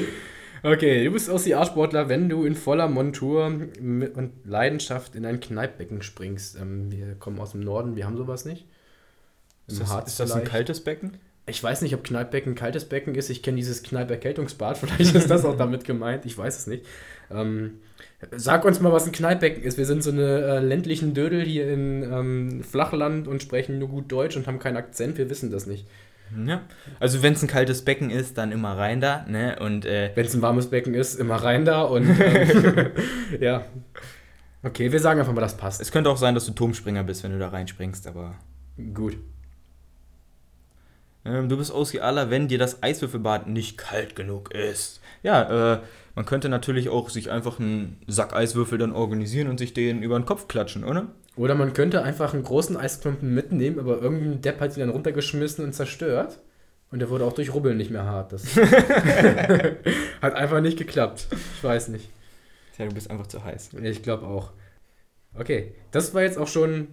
okay, 0.63 1.03
du 1.03 1.11
bist 1.11 1.29
OCR-Sportler, 1.29 2.09
wenn 2.09 2.29
du 2.29 2.45
in 2.45 2.55
voller 2.55 2.87
Montur 2.87 3.45
und 3.45 4.31
Leidenschaft 4.45 5.15
in 5.15 5.25
ein 5.25 5.39
Kneippbecken 5.39 6.01
springst. 6.01 6.57
Ähm, 6.59 6.91
wir 6.91 7.15
kommen 7.15 7.39
aus 7.39 7.51
dem 7.51 7.61
Norden, 7.61 7.95
wir 7.95 8.05
haben 8.05 8.17
sowas 8.17 8.45
nicht. 8.45 8.65
Ist 9.67 9.81
das, 9.81 10.07
ist 10.07 10.19
das 10.19 10.31
ein 10.33 10.43
kaltes 10.43 10.81
Becken? 10.81 11.17
Ich 11.45 11.61
weiß 11.61 11.81
nicht, 11.81 11.93
ob 11.93 12.03
Kneippbecken 12.03 12.53
ein 12.53 12.55
kaltes 12.55 12.85
Becken 12.85 13.15
ist. 13.15 13.29
Ich 13.29 13.43
kenne 13.43 13.57
dieses 13.57 13.83
Kneipp-Erkältungsbad. 13.83 14.77
Vielleicht 14.79 15.13
ist 15.15 15.29
das 15.29 15.43
auch 15.43 15.57
damit 15.57 15.83
gemeint. 15.83 16.25
Ich 16.25 16.37
weiß 16.37 16.57
es 16.57 16.67
nicht. 16.67 16.85
Ähm, 17.29 17.79
sag 18.31 18.63
uns 18.63 18.79
mal, 18.79 18.93
was 18.93 19.05
ein 19.05 19.11
Kneippbecken 19.11 19.63
ist. 19.63 19.77
Wir 19.77 19.85
sind 19.85 20.03
so 20.03 20.11
eine 20.11 20.41
äh, 20.41 20.59
ländlichen 20.59 21.13
Dödel 21.13 21.43
hier 21.43 21.69
in 21.71 22.03
ähm, 22.03 22.63
Flachland 22.63 23.27
und 23.27 23.41
sprechen 23.41 23.79
nur 23.79 23.89
gut 23.89 24.09
Deutsch 24.11 24.37
und 24.37 24.47
haben 24.47 24.59
keinen 24.59 24.77
Akzent. 24.77 25.17
Wir 25.17 25.29
wissen 25.29 25.51
das 25.51 25.65
nicht. 25.65 25.85
Ja. 26.45 26.61
Also 26.99 27.21
wenn 27.21 27.33
es 27.33 27.41
ein 27.41 27.47
kaltes 27.47 27.83
Becken 27.83 28.09
ist, 28.09 28.37
dann 28.37 28.51
immer 28.51 28.77
rein 28.77 29.01
da, 29.01 29.25
ne? 29.27 29.57
Und 29.59 29.85
äh, 29.85 30.11
Wenn 30.15 30.25
es 30.25 30.33
ein 30.33 30.41
warmes 30.41 30.69
Becken 30.69 30.93
ist, 30.93 31.15
immer 31.15 31.35
rein 31.35 31.65
da 31.65 31.81
und 31.83 32.07
ähm, 32.19 32.91
ja. 33.39 33.65
Okay, 34.63 34.91
wir 34.91 34.99
sagen 34.99 35.19
einfach 35.19 35.33
mal, 35.33 35.41
das 35.41 35.57
passt. 35.57 35.81
es 35.81 35.91
könnte 35.91 36.09
auch 36.09 36.17
sein, 36.17 36.35
dass 36.35 36.45
du 36.45 36.53
Turmspringer 36.53 37.03
bist, 37.03 37.23
wenn 37.23 37.31
du 37.31 37.39
da 37.39 37.49
reinspringst, 37.49 38.07
aber. 38.07 38.35
Gut. 38.93 39.17
Ähm, 41.25 41.49
du 41.49 41.57
bist 41.57 41.73
OCAler, 41.73 42.29
wenn 42.29 42.47
dir 42.47 42.57
das 42.57 42.83
Eiswürfelbad 42.83 43.47
nicht 43.47 43.77
kalt 43.77 44.15
genug 44.15 44.53
ist. 44.53 45.01
Ja, 45.21 45.73
äh, 45.75 45.79
man 46.15 46.25
könnte 46.25 46.49
natürlich 46.49 46.89
auch 46.89 47.09
sich 47.09 47.31
einfach 47.31 47.59
einen 47.59 48.01
Sack 48.07 48.33
Eiswürfel 48.33 48.77
dann 48.77 48.91
organisieren 48.91 49.47
und 49.47 49.57
sich 49.57 49.73
den 49.73 50.03
über 50.03 50.19
den 50.19 50.25
Kopf 50.25 50.47
klatschen, 50.47 50.83
oder? 50.83 51.07
Oder 51.35 51.55
man 51.55 51.73
könnte 51.73 52.03
einfach 52.03 52.33
einen 52.33 52.43
großen 52.43 52.77
Eisklumpen 52.77 53.33
mitnehmen, 53.33 53.79
aber 53.79 54.01
irgendein 54.01 54.41
Depp 54.41 54.59
hat 54.59 54.77
ihn 54.77 54.81
dann 54.81 54.89
runtergeschmissen 54.89 55.65
und 55.65 55.73
zerstört. 55.73 56.39
Und 56.91 56.99
der 56.99 57.09
wurde 57.09 57.25
auch 57.25 57.33
durch 57.33 57.53
Rubbeln 57.53 57.77
nicht 57.77 57.89
mehr 57.89 58.05
hart. 58.05 58.33
Das 58.33 58.55
hat 60.21 60.35
einfach 60.35 60.61
nicht 60.61 60.77
geklappt. 60.77 61.25
Ich 61.57 61.63
weiß 61.63 61.87
nicht. 61.87 62.07
Ja, 62.77 62.85
du 62.85 62.93
bist 62.93 63.09
einfach 63.09 63.25
zu 63.25 63.43
heiß. 63.43 63.71
Ich 63.81 64.03
glaube 64.03 64.27
auch. 64.27 64.51
Okay, 65.33 65.73
das 65.89 66.13
war 66.13 66.21
jetzt 66.21 66.37
auch 66.37 66.47
schon. 66.47 66.89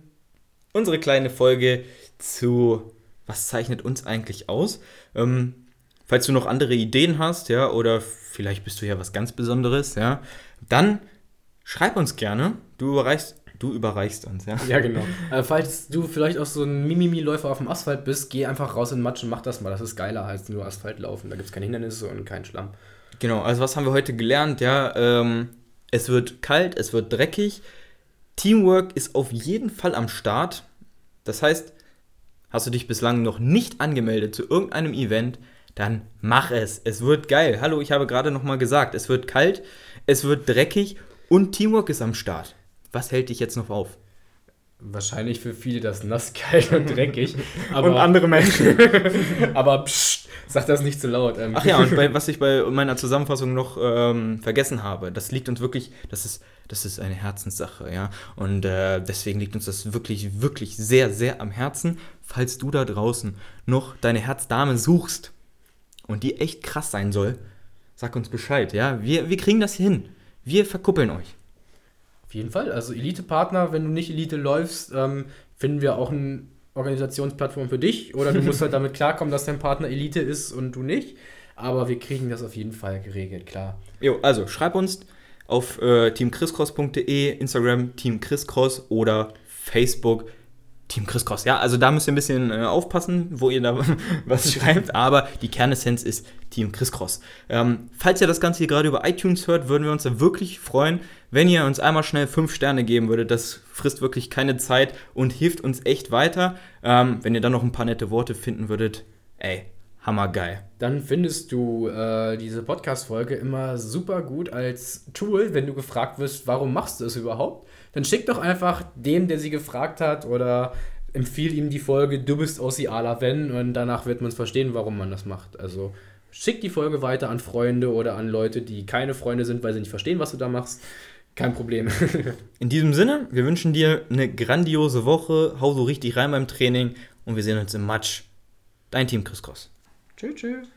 unsere 0.72 0.98
kleine 0.98 1.28
Folge 1.28 1.84
zu 2.16 2.90
was 3.30 3.46
zeichnet 3.46 3.82
uns 3.82 4.06
eigentlich 4.06 4.48
aus. 4.48 4.80
Ähm, 5.14 5.54
falls 6.10 6.26
du 6.26 6.32
noch 6.32 6.46
andere 6.46 6.74
Ideen 6.74 7.20
hast, 7.20 7.50
ja, 7.50 7.70
oder 7.70 8.00
vielleicht 8.00 8.64
bist 8.64 8.82
du 8.82 8.86
ja 8.86 8.98
was 8.98 9.12
ganz 9.12 9.30
Besonderes, 9.30 9.94
ja, 9.94 10.20
dann 10.68 10.98
schreib 11.62 11.96
uns 11.96 12.16
gerne. 12.16 12.54
Du 12.78 12.90
überreichst, 12.94 13.40
du 13.60 13.72
überreichst 13.72 14.24
uns, 14.24 14.44
ja. 14.44 14.56
Ja, 14.66 14.80
genau. 14.80 15.04
Äh, 15.30 15.44
falls 15.44 15.86
du 15.86 16.02
vielleicht 16.08 16.36
auch 16.38 16.46
so 16.46 16.64
ein 16.64 16.88
Mimimi-Läufer 16.88 17.48
auf 17.48 17.58
dem 17.58 17.68
Asphalt 17.68 18.04
bist, 18.04 18.28
geh 18.30 18.44
einfach 18.46 18.74
raus 18.74 18.90
in 18.90 18.98
den 18.98 19.04
Matsch 19.04 19.22
und 19.22 19.28
mach 19.28 19.40
das 19.40 19.60
mal. 19.60 19.70
Das 19.70 19.80
ist 19.80 19.94
geiler 19.94 20.24
als 20.24 20.48
nur 20.48 20.66
Asphalt 20.66 20.98
laufen. 20.98 21.30
Da 21.30 21.36
gibt 21.36 21.46
es 21.46 21.52
keine 21.52 21.66
Hindernisse 21.66 22.08
und 22.08 22.24
keinen 22.24 22.44
Schlamm. 22.44 22.70
Genau, 23.20 23.42
also 23.42 23.62
was 23.62 23.76
haben 23.76 23.84
wir 23.84 23.92
heute 23.92 24.16
gelernt? 24.16 24.60
Ja, 24.60 24.92
ähm, 24.96 25.50
es 25.92 26.08
wird 26.08 26.42
kalt, 26.42 26.76
es 26.76 26.92
wird 26.92 27.12
dreckig. 27.12 27.62
Teamwork 28.34 28.96
ist 28.96 29.14
auf 29.14 29.30
jeden 29.30 29.70
Fall 29.70 29.94
am 29.94 30.08
Start. 30.08 30.64
Das 31.22 31.40
heißt, 31.40 31.72
hast 32.50 32.66
du 32.66 32.72
dich 32.72 32.88
bislang 32.88 33.22
noch 33.22 33.38
nicht 33.38 33.80
angemeldet 33.80 34.34
zu 34.34 34.48
irgendeinem 34.48 34.92
Event, 34.92 35.38
dann 35.74 36.02
mach 36.20 36.50
es. 36.50 36.80
Es 36.84 37.02
wird 37.02 37.28
geil. 37.28 37.58
Hallo, 37.60 37.80
ich 37.80 37.92
habe 37.92 38.06
gerade 38.06 38.30
noch 38.30 38.42
mal 38.42 38.58
gesagt, 38.58 38.94
es 38.94 39.08
wird 39.08 39.26
kalt, 39.26 39.62
es 40.06 40.24
wird 40.24 40.48
dreckig 40.48 40.96
und 41.28 41.52
Teamwork 41.52 41.88
ist 41.88 42.02
am 42.02 42.14
Start. 42.14 42.56
Was 42.92 43.12
hält 43.12 43.28
dich 43.28 43.38
jetzt 43.38 43.56
noch 43.56 43.70
auf? 43.70 43.96
Wahrscheinlich 44.80 45.40
für 45.40 45.52
viele 45.52 45.80
das 45.80 46.04
nass, 46.04 46.32
kalt 46.34 46.72
und 46.72 46.86
dreckig. 46.86 47.36
Aber, 47.72 47.90
und 47.90 47.96
andere 47.96 48.28
Menschen. 48.28 48.76
aber 49.54 49.84
psst, 49.84 50.28
sag 50.48 50.66
das 50.66 50.80
nicht 50.80 51.00
zu 51.00 51.08
laut. 51.08 51.38
Ähm, 51.38 51.52
Ach 51.54 51.64
ja, 51.64 51.78
und 51.78 51.94
bei, 51.94 52.12
was 52.14 52.28
ich 52.28 52.38
bei 52.38 52.62
meiner 52.62 52.96
Zusammenfassung 52.96 53.52
noch 53.54 53.78
ähm, 53.80 54.40
vergessen 54.42 54.82
habe, 54.82 55.12
das 55.12 55.32
liegt 55.32 55.48
uns 55.48 55.60
wirklich, 55.60 55.92
das 56.08 56.24
ist, 56.24 56.42
das 56.66 56.84
ist 56.84 56.98
eine 56.98 57.14
Herzenssache, 57.14 57.92
ja. 57.92 58.10
Und 58.36 58.64
äh, 58.64 59.00
deswegen 59.00 59.38
liegt 59.38 59.54
uns 59.54 59.66
das 59.66 59.92
wirklich, 59.92 60.40
wirklich 60.40 60.76
sehr, 60.76 61.10
sehr 61.10 61.40
am 61.40 61.50
Herzen. 61.50 61.98
Falls 62.22 62.58
du 62.58 62.70
da 62.70 62.84
draußen 62.84 63.36
noch 63.66 63.96
deine 64.00 64.20
Herzdame 64.20 64.78
suchst 64.78 65.32
und 66.10 66.22
die 66.22 66.40
echt 66.40 66.62
krass 66.62 66.90
sein 66.90 67.12
soll, 67.12 67.38
sag 67.94 68.16
uns 68.16 68.28
Bescheid, 68.28 68.72
ja. 68.72 69.02
Wir, 69.02 69.28
wir 69.28 69.36
kriegen 69.36 69.60
das 69.60 69.74
hin. 69.74 70.08
Wir 70.44 70.64
verkuppeln 70.64 71.10
euch. 71.10 71.34
Auf 72.24 72.34
jeden 72.34 72.50
Fall. 72.50 72.72
Also 72.72 72.92
Elite-Partner, 72.92 73.72
wenn 73.72 73.84
du 73.84 73.90
nicht 73.90 74.10
Elite 74.10 74.36
läufst, 74.36 74.92
ähm, 74.94 75.26
finden 75.56 75.80
wir 75.80 75.96
auch 75.96 76.10
eine 76.10 76.42
Organisationsplattform 76.74 77.68
für 77.68 77.78
dich. 77.78 78.14
Oder 78.14 78.32
du 78.32 78.40
musst 78.42 78.60
halt 78.62 78.72
damit 78.72 78.94
klarkommen, 78.94 79.32
dass 79.32 79.44
dein 79.44 79.58
Partner 79.58 79.88
Elite 79.88 80.20
ist 80.20 80.52
und 80.52 80.72
du 80.72 80.82
nicht. 80.82 81.16
Aber 81.56 81.88
wir 81.88 81.98
kriegen 81.98 82.30
das 82.30 82.42
auf 82.42 82.56
jeden 82.56 82.72
Fall 82.72 83.00
geregelt, 83.00 83.46
klar. 83.46 83.78
Jo, 84.00 84.18
also 84.22 84.46
schreib 84.46 84.74
uns 84.74 85.00
auf 85.46 85.82
äh, 85.82 86.12
teamchriscross.de, 86.12 87.32
Instagram 87.32 87.96
Team 87.96 88.20
Chriscross 88.20 88.86
oder 88.88 89.34
Facebook 89.46 90.26
Team 90.90 91.06
Chriscross. 91.06 91.44
Ja, 91.44 91.58
also 91.58 91.76
da 91.76 91.90
müsst 91.90 92.08
ihr 92.08 92.12
ein 92.12 92.16
bisschen 92.16 92.50
äh, 92.50 92.64
aufpassen, 92.64 93.28
wo 93.30 93.48
ihr 93.48 93.62
da 93.62 93.78
was 94.26 94.52
schreibt, 94.52 94.94
aber 94.94 95.28
die 95.40 95.48
Kernessenz 95.48 96.02
ist 96.02 96.26
Team 96.50 96.72
Chriscross. 96.72 97.20
Ähm, 97.48 97.88
falls 97.96 98.20
ihr 98.20 98.26
das 98.26 98.40
Ganze 98.40 98.58
hier 98.58 98.66
gerade 98.66 98.88
über 98.88 99.08
iTunes 99.08 99.46
hört, 99.46 99.68
würden 99.68 99.84
wir 99.84 99.92
uns 99.92 100.02
da 100.02 100.20
wirklich 100.20 100.60
freuen, 100.60 101.00
wenn 101.30 101.48
ihr 101.48 101.64
uns 101.64 101.80
einmal 101.80 102.02
schnell 102.02 102.26
5 102.26 102.52
Sterne 102.52 102.84
geben 102.84 103.08
würdet. 103.08 103.30
Das 103.30 103.60
frisst 103.72 104.02
wirklich 104.02 104.28
keine 104.28 104.56
Zeit 104.56 104.94
und 105.14 105.32
hilft 105.32 105.60
uns 105.62 105.80
echt 105.86 106.10
weiter. 106.10 106.56
Ähm, 106.82 107.20
wenn 107.22 107.34
ihr 107.34 107.40
dann 107.40 107.52
noch 107.52 107.62
ein 107.62 107.72
paar 107.72 107.86
nette 107.86 108.10
Worte 108.10 108.34
finden 108.34 108.68
würdet, 108.68 109.04
ey, 109.38 109.64
hammergeil. 110.02 110.64
Dann 110.78 111.02
findest 111.02 111.52
du 111.52 111.88
äh, 111.88 112.36
diese 112.36 112.62
Podcast-Folge 112.62 113.34
immer 113.36 113.78
super 113.78 114.22
gut 114.22 114.52
als 114.52 115.04
Tool, 115.12 115.54
wenn 115.54 115.66
du 115.66 115.74
gefragt 115.74 116.18
wirst, 116.18 116.46
warum 116.46 116.72
machst 116.72 117.00
du 117.00 117.04
es 117.04 117.16
überhaupt? 117.16 117.68
Dann 117.92 118.04
schick 118.04 118.26
doch 118.26 118.38
einfach 118.38 118.84
dem, 118.94 119.28
der 119.28 119.38
sie 119.38 119.50
gefragt 119.50 120.00
hat, 120.00 120.26
oder 120.26 120.72
empfiehl 121.12 121.52
ihm 121.52 121.70
die 121.70 121.78
Folge 121.78 122.20
Du 122.20 122.36
bist 122.36 122.60
OCAler, 122.60 123.20
wenn, 123.20 123.50
und 123.50 123.74
danach 123.74 124.06
wird 124.06 124.20
man 124.20 124.28
es 124.28 124.36
verstehen, 124.36 124.74
warum 124.74 124.96
man 124.96 125.10
das 125.10 125.26
macht. 125.26 125.58
Also 125.58 125.94
schick 126.30 126.60
die 126.60 126.70
Folge 126.70 127.02
weiter 127.02 127.28
an 127.30 127.40
Freunde 127.40 127.92
oder 127.92 128.16
an 128.16 128.28
Leute, 128.28 128.62
die 128.62 128.86
keine 128.86 129.14
Freunde 129.14 129.44
sind, 129.44 129.62
weil 129.62 129.72
sie 129.72 129.80
nicht 129.80 129.90
verstehen, 129.90 130.18
was 130.18 130.30
du 130.30 130.36
da 130.36 130.48
machst. 130.48 130.82
Kein 131.34 131.54
Problem. 131.54 131.88
In 132.58 132.68
diesem 132.68 132.92
Sinne, 132.92 133.28
wir 133.30 133.44
wünschen 133.44 133.72
dir 133.72 134.04
eine 134.10 134.28
grandiose 134.28 135.04
Woche. 135.04 135.56
Hau 135.60 135.72
so 135.72 135.84
richtig 135.84 136.16
rein 136.16 136.32
beim 136.32 136.48
Training 136.48 136.94
und 137.24 137.36
wir 137.36 137.42
sehen 137.42 137.58
uns 137.58 137.72
im 137.74 137.86
Match. 137.86 138.24
Dein 138.90 139.06
Team 139.06 139.24
Chris 139.24 139.42
Cross. 139.42 139.70
tschüss, 140.16 140.34
tschüss. 140.34 140.68